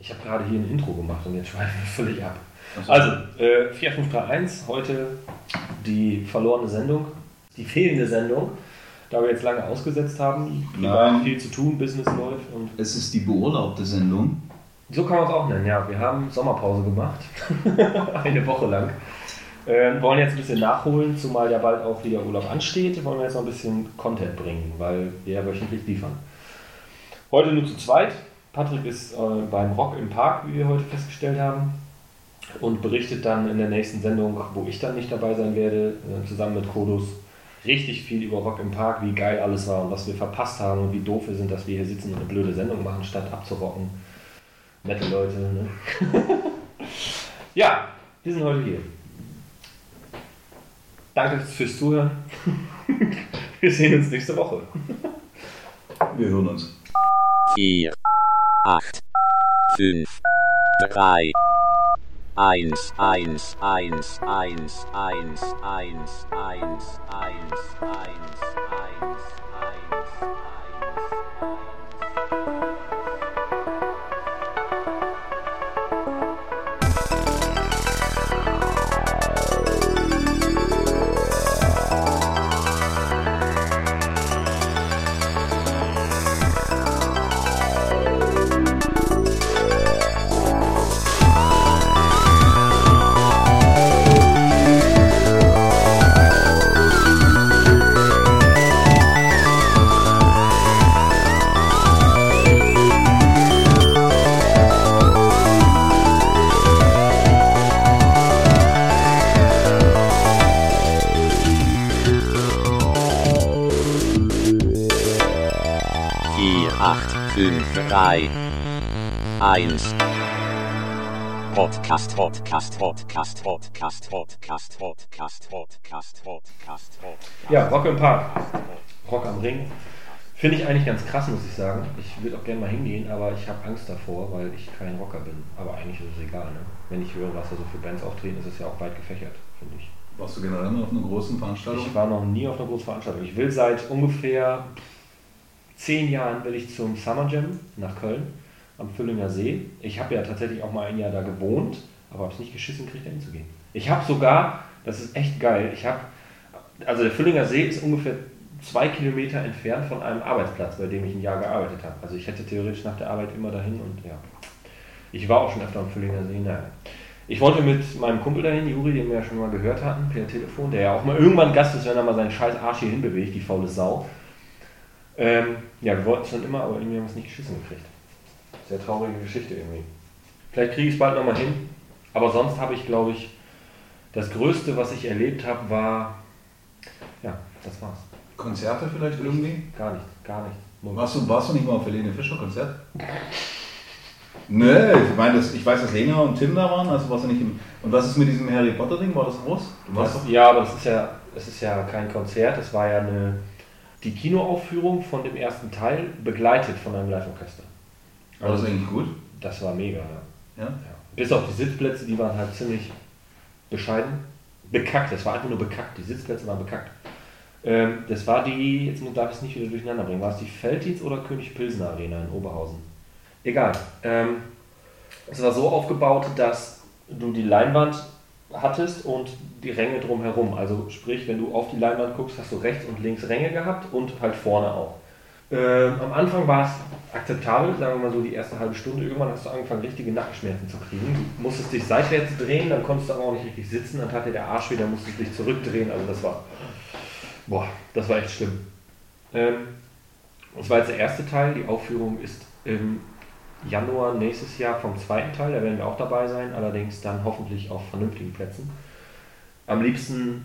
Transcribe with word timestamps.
Ich 0.00 0.08
habe 0.08 0.20
gerade 0.24 0.44
hier 0.46 0.58
ein 0.58 0.70
Intro 0.70 0.92
gemacht 0.92 1.26
und 1.26 1.36
jetzt 1.36 1.50
schweifen 1.50 1.74
wir 1.78 2.04
völlig 2.06 2.24
ab. 2.24 2.36
Also, 2.88 3.10
äh, 3.38 3.70
4531, 3.72 4.66
heute 4.66 5.06
die 5.84 6.24
verlorene 6.24 6.68
Sendung, 6.68 7.06
die 7.56 7.64
fehlende 7.64 8.06
Sendung, 8.06 8.52
da 9.10 9.20
wir 9.20 9.30
jetzt 9.30 9.42
lange 9.42 9.62
ausgesetzt 9.62 10.18
haben. 10.18 10.66
Nein. 10.78 11.22
viel 11.22 11.38
zu 11.38 11.50
tun, 11.50 11.76
Business 11.76 12.06
läuft 12.06 12.50
und 12.54 12.70
Es 12.78 12.96
ist 12.96 13.12
die 13.12 13.20
beurlaubte 13.20 13.84
Sendung. 13.84 14.40
so 14.90 15.04
kann 15.04 15.18
man 15.18 15.26
es 15.26 15.32
auch 15.34 15.48
nennen, 15.48 15.66
ja. 15.66 15.86
Wir 15.86 15.98
haben 15.98 16.30
Sommerpause 16.30 16.82
gemacht, 16.84 17.20
eine 18.24 18.46
Woche 18.46 18.66
lang. 18.66 18.90
Äh, 19.66 20.00
wollen 20.00 20.20
jetzt 20.20 20.32
ein 20.32 20.38
bisschen 20.38 20.60
nachholen, 20.60 21.18
zumal 21.18 21.50
ja 21.52 21.58
bald 21.58 21.84
auch 21.84 22.02
wieder 22.02 22.24
Urlaub 22.24 22.50
ansteht. 22.50 23.04
Wollen 23.04 23.18
wir 23.18 23.24
jetzt 23.24 23.34
noch 23.34 23.42
ein 23.42 23.48
bisschen 23.48 23.86
Content 23.98 24.34
bringen, 24.34 24.72
weil 24.78 25.12
wir 25.26 25.34
ja 25.34 25.46
wöchentlich 25.46 25.86
liefern. 25.86 26.12
Heute 27.30 27.52
nur 27.52 27.66
zu 27.66 27.76
zweit. 27.76 28.12
Patrick 28.52 28.84
ist 28.84 29.14
äh, 29.14 29.42
beim 29.50 29.72
Rock 29.72 29.96
im 29.98 30.08
Park, 30.08 30.44
wie 30.46 30.58
wir 30.58 30.68
heute 30.68 30.84
festgestellt 30.84 31.38
haben, 31.38 31.72
und 32.60 32.82
berichtet 32.82 33.24
dann 33.24 33.48
in 33.48 33.58
der 33.58 33.68
nächsten 33.68 34.00
Sendung, 34.00 34.40
wo 34.54 34.66
ich 34.66 34.80
dann 34.80 34.96
nicht 34.96 35.10
dabei 35.12 35.34
sein 35.34 35.54
werde, 35.54 35.94
äh, 36.08 36.26
zusammen 36.26 36.56
mit 36.56 36.72
Kodos 36.72 37.04
richtig 37.64 38.02
viel 38.02 38.22
über 38.22 38.38
Rock 38.38 38.58
im 38.60 38.70
Park, 38.70 39.02
wie 39.02 39.12
geil 39.12 39.38
alles 39.38 39.68
war 39.68 39.84
und 39.84 39.90
was 39.90 40.06
wir 40.06 40.14
verpasst 40.14 40.60
haben 40.60 40.80
und 40.80 40.92
wie 40.92 41.00
doof 41.00 41.28
wir 41.28 41.34
sind, 41.34 41.50
dass 41.50 41.66
wir 41.66 41.76
hier 41.76 41.86
sitzen 41.86 42.12
und 42.12 42.16
eine 42.16 42.24
blöde 42.24 42.52
Sendung 42.52 42.82
machen, 42.82 43.04
statt 43.04 43.30
abzurocken. 43.30 43.90
Nette 44.82 45.06
Leute, 45.08 45.36
ne? 45.38 45.68
ja, 47.54 47.88
wir 48.22 48.32
sind 48.32 48.42
heute 48.42 48.64
hier. 48.64 48.78
Danke 51.14 51.38
fürs 51.40 51.78
Zuhören. 51.78 52.10
wir 53.60 53.72
sehen 53.72 53.98
uns 53.98 54.10
nächste 54.10 54.34
Woche. 54.36 54.62
wir 56.16 56.28
hören 56.28 56.48
uns. 56.48 56.74
Ihr. 57.56 57.92
8, 58.66 59.00
5, 59.78 60.04
3, 60.92 61.32
1, 62.36 62.66
1, 62.98 63.38
1, 63.56 63.56
1, 63.58 64.10
1, 64.20 64.20
1, 64.20 64.60
1, 64.90 65.00
1, 65.02 65.10
1, 65.10 65.24
1, 70.10 70.28
1. 70.30 70.59
3, 117.90 118.30
1. 119.40 119.94
Podcast, 121.56 122.14
Podcast, 122.14 122.78
Podcast, 122.78 123.42
Podcast, 123.42 124.08
Podcast, 124.08 124.78
Podcast, 124.78 125.50
Podcast, 125.50 126.22
Podcast, 126.22 126.98
Ja, 127.48 127.66
Rock 127.66 127.86
im 127.86 127.96
Park. 127.96 128.26
Rock 129.10 129.26
am 129.26 129.40
Ring. 129.40 129.68
Finde 130.36 130.58
ich 130.58 130.66
eigentlich 130.68 130.86
ganz 130.86 131.04
krass, 131.04 131.26
muss 131.26 131.44
ich 131.44 131.52
sagen. 131.52 131.84
Ich 131.98 132.22
würde 132.22 132.36
auch 132.36 132.44
gerne 132.44 132.60
mal 132.60 132.68
hingehen, 132.68 133.10
aber 133.10 133.32
ich 133.32 133.48
habe 133.48 133.58
Angst 133.64 133.88
davor, 133.88 134.30
weil 134.30 134.54
ich 134.54 134.68
kein 134.78 134.96
Rocker 134.96 135.18
bin. 135.18 135.42
Aber 135.56 135.74
eigentlich 135.74 135.98
ist 135.98 136.16
es 136.16 136.28
egal. 136.28 136.44
Ne? 136.44 136.60
Wenn 136.90 137.02
ich 137.02 137.12
höre, 137.12 137.34
was 137.34 137.50
da 137.50 137.56
so 137.56 137.64
für 137.72 137.78
Bands 137.78 138.04
auftreten, 138.04 138.38
ist 138.38 138.46
es 138.46 138.60
ja 138.60 138.68
auch 138.68 138.80
weit 138.80 138.94
gefächert, 138.94 139.34
finde 139.58 139.74
ich. 139.76 139.90
Warst 140.16 140.36
du 140.36 140.42
generell 140.42 140.70
mal 140.70 140.84
auf 140.84 140.92
einer 140.92 141.02
großen 141.02 141.40
Veranstaltung? 141.40 141.84
Ich 141.84 141.94
war 141.96 142.06
noch 142.06 142.24
nie 142.24 142.46
auf 142.46 142.56
einer 142.56 142.68
großen 142.68 142.84
Veranstaltung. 142.84 143.24
Ich 143.24 143.36
will 143.36 143.50
seit 143.50 143.90
ungefähr 143.90 144.64
zehn 145.80 146.10
Jahren 146.10 146.44
will 146.44 146.54
ich 146.54 146.74
zum 146.74 146.94
Summer 146.94 147.26
Jam 147.26 147.58
nach 147.78 147.98
Köln 147.98 148.34
am 148.76 148.90
Füllinger 148.90 149.30
See. 149.30 149.62
Ich 149.80 149.98
habe 149.98 150.14
ja 150.14 150.22
tatsächlich 150.22 150.62
auch 150.62 150.72
mal 150.72 150.88
ein 150.88 150.98
Jahr 150.98 151.10
da 151.10 151.22
gewohnt, 151.22 151.78
aber 152.10 152.24
habe 152.24 152.32
es 152.34 152.38
nicht 152.38 152.52
geschissen 152.52 152.84
gekriegt, 152.84 153.06
da 153.06 153.10
hinzugehen. 153.10 153.46
Ich 153.72 153.88
habe 153.88 154.04
sogar, 154.04 154.64
das 154.84 155.00
ist 155.00 155.16
echt 155.16 155.40
geil, 155.40 155.70
ich 155.72 155.86
habe, 155.86 156.00
also 156.84 157.02
der 157.02 157.12
Füllinger 157.12 157.46
See 157.46 157.62
ist 157.62 157.82
ungefähr 157.82 158.14
zwei 158.60 158.88
Kilometer 158.88 159.38
entfernt 159.42 159.86
von 159.86 160.02
einem 160.02 160.22
Arbeitsplatz, 160.22 160.76
bei 160.76 160.86
dem 160.86 161.04
ich 161.06 161.14
ein 161.14 161.22
Jahr 161.22 161.40
gearbeitet 161.40 161.82
habe. 161.82 161.94
Also 162.02 162.16
ich 162.16 162.26
hätte 162.26 162.44
theoretisch 162.44 162.84
nach 162.84 162.98
der 162.98 163.08
Arbeit 163.08 163.30
immer 163.34 163.50
dahin 163.50 163.80
und 163.80 164.04
ja. 164.04 164.18
Ich 165.12 165.26
war 165.28 165.40
auch 165.40 165.52
schon 165.52 165.62
öfter 165.62 165.80
am 165.80 165.88
Füllinger 165.88 166.22
See, 166.24 166.38
naja. 166.38 166.62
Ich 167.26 167.40
wollte 167.40 167.62
mit 167.62 167.98
meinem 167.98 168.20
Kumpel 168.20 168.42
dahin, 168.42 168.68
Juri, 168.68 168.92
den 168.92 169.08
wir 169.08 169.16
ja 169.16 169.22
schon 169.22 169.38
mal 169.38 169.50
gehört 169.50 169.82
hatten, 169.82 170.10
per 170.12 170.26
Telefon, 170.26 170.70
der 170.70 170.80
ja 170.82 170.94
auch 170.96 171.04
mal 171.04 171.16
irgendwann 171.16 171.54
Gast 171.54 171.74
ist, 171.76 171.86
wenn 171.86 171.96
er 171.96 172.02
mal 172.02 172.14
seinen 172.14 172.30
scheiß 172.30 172.56
Arsch 172.56 172.80
hier 172.80 172.90
hinbewegt, 172.90 173.34
die 173.34 173.40
faule 173.40 173.68
Sau. 173.68 174.04
Ähm, 175.20 175.56
ja, 175.82 175.96
wir 175.96 176.04
wollten 176.06 176.22
es 176.24 176.30
schon 176.30 176.44
immer, 176.44 176.62
aber 176.64 176.76
irgendwie 176.76 176.96
haben 176.96 177.04
wir 177.04 177.10
es 177.10 177.14
nicht 177.16 177.28
geschissen 177.28 177.62
gekriegt. 177.62 177.84
Sehr 178.68 178.84
traurige 178.84 179.18
Geschichte 179.20 179.54
irgendwie. 179.54 179.84
Vielleicht 180.52 180.72
kriege 180.72 180.88
ich 180.88 180.94
es 180.94 180.98
bald 180.98 181.14
nochmal 181.16 181.36
hin, 181.36 181.68
aber 182.14 182.32
sonst 182.32 182.58
habe 182.58 182.74
ich, 182.74 182.86
glaube 182.86 183.12
ich, 183.12 183.30
das 184.12 184.30
Größte, 184.30 184.76
was 184.76 184.92
ich 184.92 185.04
erlebt 185.06 185.46
habe, 185.46 185.68
war, 185.70 186.18
ja, 187.22 187.36
das 187.62 187.80
war's. 187.82 187.98
Konzerte 188.36 188.88
vielleicht 188.96 189.18
irgendwie? 189.22 189.62
Gar 189.76 189.92
nichts, 189.92 190.08
gar 190.24 190.42
nichts. 190.44 190.58
Null. 190.82 190.96
Warst 190.96 191.16
du, 191.16 191.28
warst 191.28 191.50
du 191.50 191.52
nicht 191.52 191.66
mal 191.66 191.74
auf 191.74 191.84
Helene 191.84 192.10
Fischer 192.12 192.38
Konzert? 192.38 192.74
Nee, 194.48 194.92
ich 194.92 195.16
meine, 195.16 195.36
das, 195.36 195.52
ich 195.54 195.64
weiß, 195.64 195.82
dass 195.82 195.92
Lena 195.92 196.16
und 196.20 196.36
Tim 196.36 196.54
da 196.54 196.68
waren, 196.70 196.88
also 196.88 197.08
warst 197.10 197.24
du 197.24 197.28
nicht 197.28 197.40
im. 197.40 197.60
Und 197.82 197.92
was 197.92 198.06
ist 198.06 198.16
mit 198.16 198.28
diesem 198.28 198.50
Harry 198.50 198.72
Potter 198.72 198.98
Ding? 198.98 199.14
War 199.14 199.26
das 199.26 199.36
groß? 199.44 199.60
Du 199.86 199.94
warst 199.94 200.14
Das, 200.16 200.22
doch. 200.22 200.28
ja, 200.30 200.50
aber 200.50 200.60
das 200.60 200.74
ist 200.74 200.84
ja, 200.86 201.08
es 201.36 201.48
ist 201.48 201.60
ja 201.60 201.82
kein 201.82 202.10
Konzert, 202.12 202.58
es 202.58 202.72
war 202.72 202.88
ja 202.88 202.98
eine, 202.98 203.34
die 204.02 204.12
Kinoaufführung 204.12 205.02
von 205.02 205.22
dem 205.24 205.36
ersten 205.36 205.70
Teil, 205.70 206.06
begleitet 206.24 206.76
von 206.78 206.94
einem 206.94 207.10
Live-Orchester. 207.10 207.62
War 208.38 208.52
das 208.52 208.64
eigentlich 208.64 208.88
gut? 208.88 209.06
Das 209.40 209.60
war 209.62 209.74
mega, 209.74 209.98
ja. 209.98 210.64
Ja? 210.64 210.64
ja. 210.64 210.94
Bis 211.14 211.30
auf 211.32 211.46
die 211.48 211.64
Sitzplätze, 211.64 212.06
die 212.06 212.18
waren 212.18 212.36
halt 212.36 212.54
ziemlich 212.54 212.90
bescheiden. 213.68 214.24
Bekackt, 214.70 215.12
das 215.12 215.24
war 215.24 215.34
einfach 215.34 215.48
nur 215.48 215.58
bekackt, 215.58 215.98
die 215.98 216.02
Sitzplätze 216.02 216.46
waren 216.46 216.58
bekackt. 216.58 216.90
Ähm, 217.62 218.04
das 218.08 218.26
war 218.26 218.44
die, 218.44 218.86
jetzt 218.86 219.02
darf 219.14 219.30
ich 219.30 219.36
es 219.36 219.42
nicht 219.42 219.56
wieder 219.56 219.68
durcheinander 219.68 220.04
bringen, 220.04 220.20
war 220.20 220.30
es 220.30 220.38
die 220.38 220.46
Felddienst 220.46 221.02
oder 221.02 221.18
König 221.18 221.54
Pilsner 221.54 221.90
Arena 221.90 222.22
in 222.22 222.30
Oberhausen? 222.30 222.78
Egal. 223.44 223.72
Ähm, 224.02 224.36
es 225.26 225.42
war 225.42 225.52
so 225.52 225.68
aufgebaut, 225.68 226.26
dass 226.36 226.80
du 227.08 227.32
die 227.32 227.42
Leinwand 227.42 228.02
hattest 228.52 229.04
und 229.04 229.30
die 229.62 229.70
Ränge 229.70 230.00
drumherum. 230.00 230.54
Also 230.54 230.88
sprich, 230.88 231.26
wenn 231.28 231.38
du 231.38 231.54
auf 231.54 231.70
die 231.70 231.78
Leinwand 231.78 232.16
guckst, 232.16 232.38
hast 232.38 232.52
du 232.52 232.56
rechts 232.56 232.84
und 232.86 233.02
links 233.02 233.28
Ränge 233.28 233.50
gehabt 233.50 233.92
und 233.92 234.12
halt 234.20 234.34
vorne 234.34 234.72
auch. 234.72 234.96
Ähm, 235.52 235.94
am 236.00 236.12
Anfang 236.12 236.46
war 236.46 236.64
es 236.64 237.16
akzeptabel, 237.16 237.74
sagen 237.76 238.00
wir 238.00 238.08
mal 238.08 238.14
so 238.14 238.22
die 238.22 238.34
erste 238.34 238.58
halbe 238.58 238.74
Stunde. 238.74 239.04
Irgendwann 239.04 239.30
hast 239.30 239.46
du 239.46 239.50
angefangen, 239.50 239.80
richtige 239.80 240.12
Nackenschmerzen 240.12 240.68
zu 240.68 240.76
kriegen. 240.76 241.26
Du 241.36 241.42
musstest 241.42 241.72
dich 241.72 241.84
seitwärts 241.84 242.36
drehen, 242.38 242.70
dann 242.70 242.84
konntest 242.84 243.10
du 243.10 243.14
aber 243.14 243.24
auch 243.24 243.32
nicht 243.32 243.46
richtig 243.46 243.68
sitzen, 243.68 243.98
dann 243.98 244.10
tat 244.10 244.26
dir 244.26 244.32
der 244.32 244.46
Arsch 244.46 244.70
wieder, 244.70 244.86
musstest 244.86 245.18
dich 245.18 245.34
zurückdrehen. 245.34 245.90
Also 245.90 246.06
das 246.06 246.22
war, 246.22 246.44
boah, 247.48 247.66
das 247.94 248.08
war 248.08 248.18
echt 248.18 248.30
schlimm. 248.30 248.60
Ähm, 249.34 249.66
das 250.56 250.70
war 250.70 250.78
jetzt 250.78 250.90
der 250.90 250.98
erste 250.98 251.28
Teil. 251.28 251.54
Die 251.54 251.66
Aufführung 251.66 252.20
ist 252.20 252.46
im 252.64 253.00
Januar 253.68 254.14
nächstes 254.14 254.56
Jahr 254.58 254.78
vom 254.78 254.96
zweiten 254.96 255.32
Teil. 255.36 255.52
Da 255.52 255.62
werden 255.62 255.78
wir 255.78 255.86
auch 255.86 255.96
dabei 255.96 256.28
sein, 256.28 256.52
allerdings 256.54 257.00
dann 257.00 257.24
hoffentlich 257.24 257.70
auf 257.70 257.82
vernünftigen 257.90 258.32
Plätzen. 258.32 258.70
Am 259.70 259.82
liebsten 259.82 260.44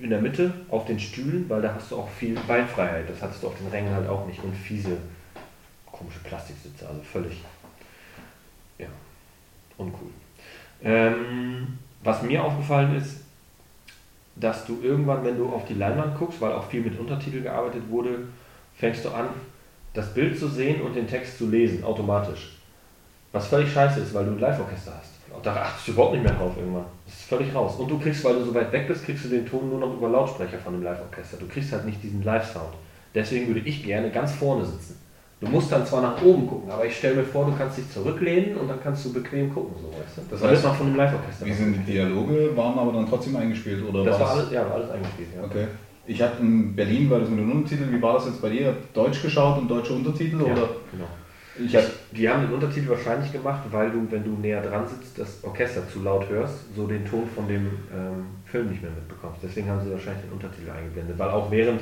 in 0.00 0.10
der 0.10 0.20
Mitte 0.20 0.54
auf 0.68 0.86
den 0.86 1.00
Stühlen, 1.00 1.44
weil 1.48 1.60
da 1.60 1.74
hast 1.74 1.90
du 1.90 1.96
auch 1.96 2.08
viel 2.08 2.38
Beinfreiheit. 2.46 3.10
Das 3.10 3.20
hattest 3.20 3.42
du 3.42 3.48
auf 3.48 3.58
den 3.58 3.66
Rängen 3.66 3.92
halt 3.92 4.08
auch 4.08 4.28
nicht. 4.28 4.40
Und 4.44 4.54
fiese, 4.54 4.96
komische 5.90 6.20
Plastiksitze, 6.20 6.88
also 6.88 7.00
völlig, 7.00 7.42
ja, 8.78 8.86
uncool. 9.76 10.10
Ähm, 10.84 11.78
was 12.04 12.22
mir 12.22 12.44
aufgefallen 12.44 12.94
ist, 12.94 13.22
dass 14.36 14.64
du 14.66 14.78
irgendwann, 14.84 15.24
wenn 15.24 15.36
du 15.36 15.48
auf 15.48 15.64
die 15.66 15.74
Leinwand 15.74 16.16
guckst, 16.16 16.40
weil 16.40 16.52
auch 16.52 16.70
viel 16.70 16.82
mit 16.82 16.96
Untertitel 16.96 17.42
gearbeitet 17.42 17.82
wurde, 17.88 18.28
fängst 18.76 19.04
du 19.04 19.10
an, 19.10 19.30
das 19.94 20.14
Bild 20.14 20.38
zu 20.38 20.46
sehen 20.46 20.80
und 20.80 20.94
den 20.94 21.08
Text 21.08 21.38
zu 21.38 21.50
lesen, 21.50 21.82
automatisch. 21.82 22.56
Was 23.32 23.48
völlig 23.48 23.72
scheiße 23.72 23.98
ist, 23.98 24.14
weil 24.14 24.26
du 24.26 24.30
ein 24.30 24.38
Live-Orchester 24.38 24.92
hast. 24.96 25.13
Da 25.42 25.52
achtest 25.54 25.88
du 25.88 25.92
überhaupt 25.92 26.14
nicht 26.14 26.24
mehr 26.24 26.32
drauf 26.32 26.52
irgendwann. 26.56 26.84
Das 27.04 27.14
ist 27.14 27.24
völlig 27.24 27.54
raus. 27.54 27.74
Und 27.78 27.90
du 27.90 27.98
kriegst, 27.98 28.24
weil 28.24 28.34
du 28.34 28.44
so 28.44 28.54
weit 28.54 28.72
weg 28.72 28.88
bist, 28.88 29.04
kriegst 29.04 29.24
du 29.24 29.28
den 29.28 29.46
Ton 29.46 29.68
nur 29.68 29.78
noch 29.80 29.92
über 29.94 30.08
Lautsprecher 30.08 30.58
von 30.58 30.72
dem 30.74 30.82
Live-Orchester. 30.82 31.36
Du 31.38 31.46
kriegst 31.46 31.72
halt 31.72 31.84
nicht 31.84 32.02
diesen 32.02 32.22
Live-Sound. 32.24 32.74
Deswegen 33.14 33.48
würde 33.48 33.60
ich 33.60 33.84
gerne 33.84 34.10
ganz 34.10 34.32
vorne 34.32 34.64
sitzen. 34.64 35.00
Du 35.40 35.48
musst 35.48 35.70
dann 35.70 35.84
zwar 35.84 36.00
nach 36.00 36.22
oben 36.22 36.46
gucken, 36.46 36.70
aber 36.70 36.86
ich 36.86 36.96
stelle 36.96 37.16
mir 37.16 37.24
vor, 37.24 37.44
du 37.44 37.52
kannst 37.56 37.76
dich 37.76 37.90
zurücklehnen 37.90 38.56
und 38.56 38.66
dann 38.68 38.80
kannst 38.82 39.04
du 39.04 39.12
bequem 39.12 39.52
gucken, 39.52 39.74
so 39.82 39.88
weißt 39.88 40.16
du. 40.18 40.22
Das 40.30 40.40
Und 40.40 40.48
heißt, 40.48 40.64
man 40.64 40.74
von 40.74 40.86
dem 40.86 40.96
Live-Orchester. 40.96 41.44
Wie 41.44 41.52
sind 41.52 41.74
die 41.74 41.92
Dialoge, 41.92 42.56
waren 42.56 42.78
aber 42.78 42.92
dann 42.92 43.06
trotzdem 43.06 43.36
eingespielt 43.36 43.84
oder 43.86 44.04
Das 44.04 44.18
war 44.18 44.28
war's- 44.28 44.38
alles, 44.38 44.52
ja, 44.52 44.64
war 44.64 44.74
alles 44.76 44.90
eingespielt, 44.90 45.28
ja. 45.36 45.44
Okay. 45.44 45.66
Ich 46.06 46.22
habe 46.22 46.32
in 46.40 46.74
Berlin, 46.74 47.10
weil 47.10 47.20
das 47.20 47.28
mit 47.28 47.40
den 47.40 47.50
Untertiteln, 47.52 47.92
wie 47.92 48.00
war 48.00 48.14
das 48.14 48.26
jetzt 48.26 48.40
bei 48.40 48.48
dir? 48.50 48.74
Deutsch 48.94 49.20
geschaut 49.22 49.58
und 49.58 49.68
deutsche 49.68 49.92
Untertitel? 49.92 50.36
Ja, 50.38 50.44
Oder? 50.52 50.68
genau. 50.90 51.08
Ich 51.58 51.76
hab, 51.76 51.84
Die 52.12 52.28
haben 52.28 52.42
den 52.42 52.52
Untertitel 52.52 52.88
wahrscheinlich 52.88 53.30
gemacht, 53.32 53.62
weil 53.70 53.90
du, 53.90 54.06
wenn 54.10 54.24
du 54.24 54.30
näher 54.32 54.60
dran 54.60 54.86
sitzt, 54.88 55.18
das 55.18 55.42
Orchester 55.44 55.88
zu 55.88 56.02
laut 56.02 56.28
hörst, 56.28 56.74
so 56.74 56.86
den 56.86 57.04
Ton 57.04 57.28
von 57.34 57.46
dem 57.46 57.66
ähm, 57.92 58.26
Film 58.44 58.70
nicht 58.70 58.82
mehr 58.82 58.90
mitbekommst. 58.90 59.38
Deswegen 59.42 59.68
haben 59.68 59.80
sie 59.84 59.90
wahrscheinlich 59.92 60.24
den 60.24 60.32
Untertitel 60.32 60.70
eingeblendet. 60.70 61.18
Weil 61.18 61.30
auch 61.30 61.50
während 61.50 61.80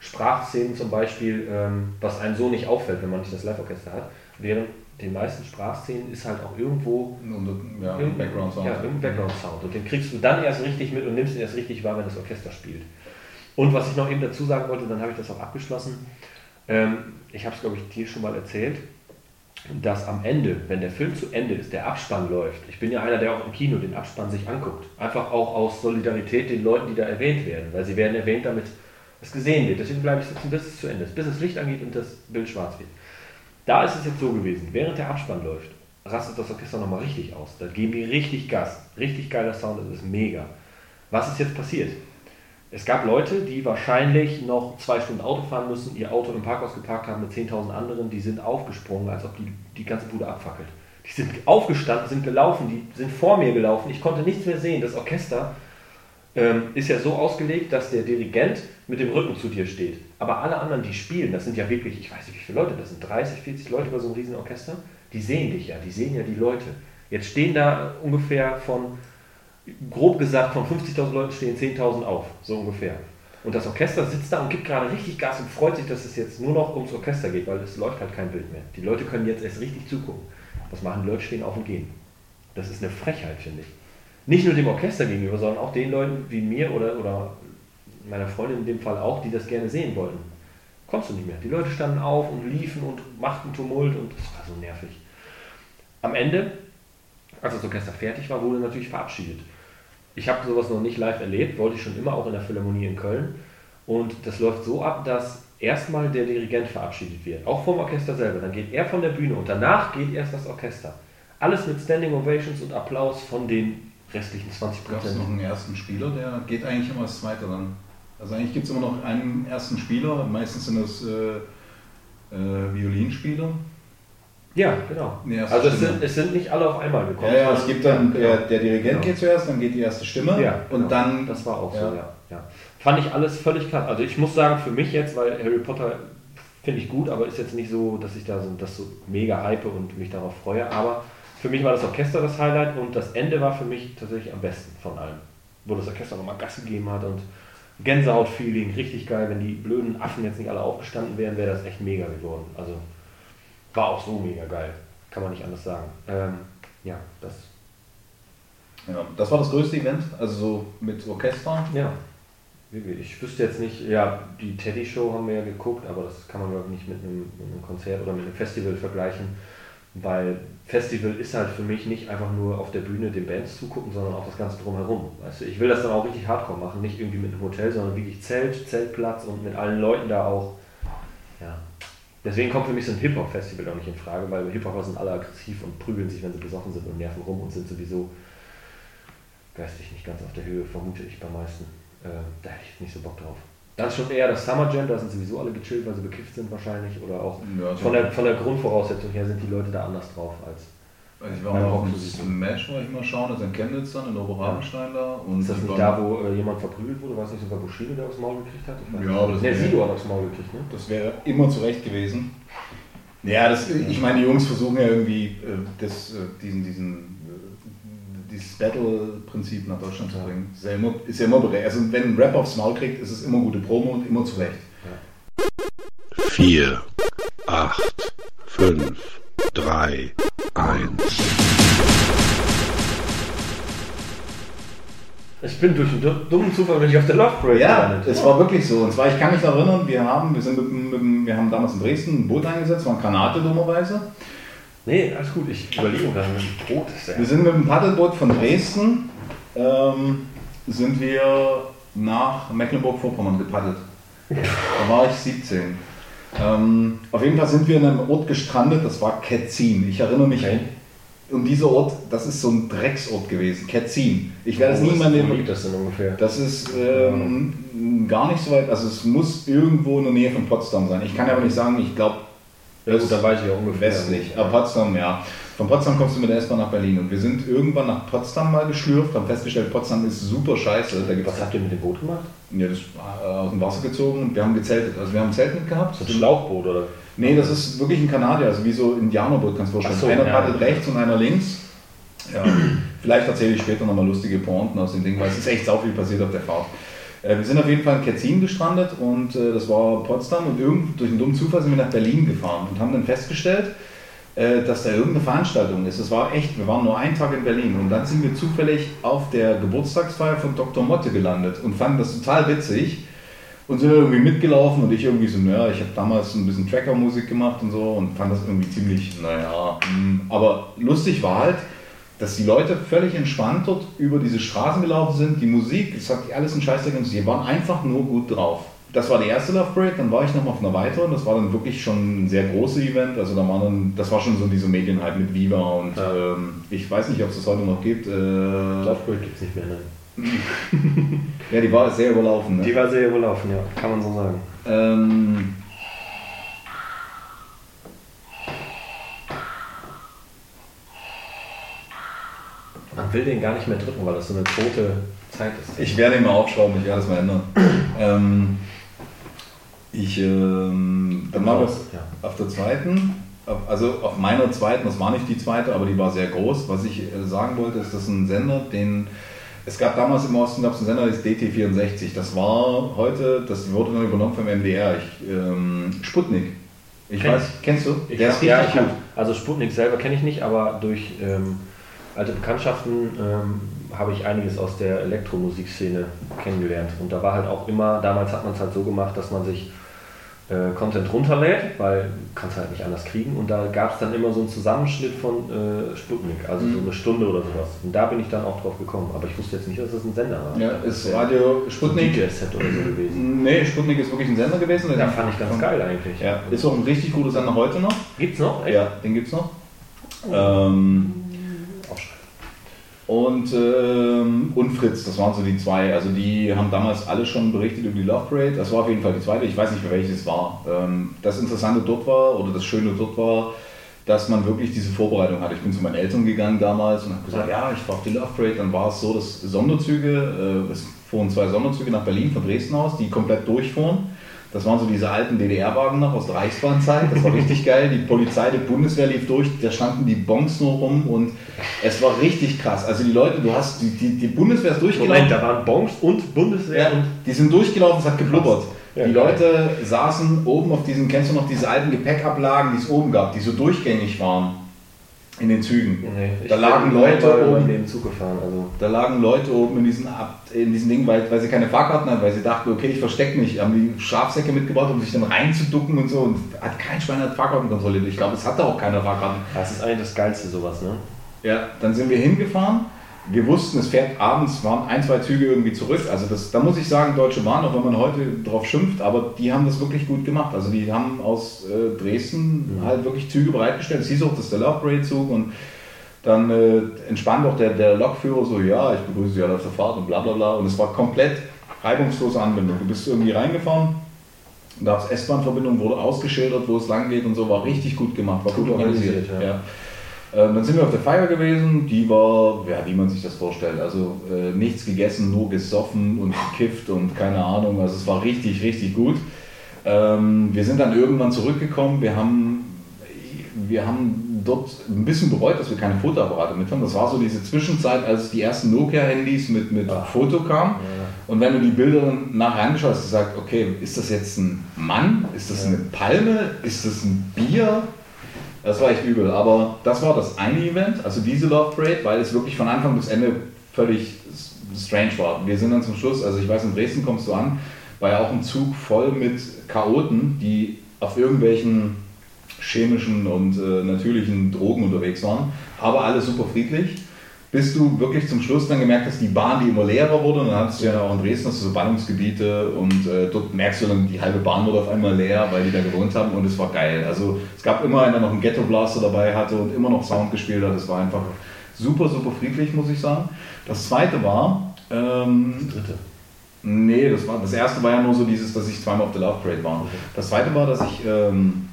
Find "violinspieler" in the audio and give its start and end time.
122.74-123.50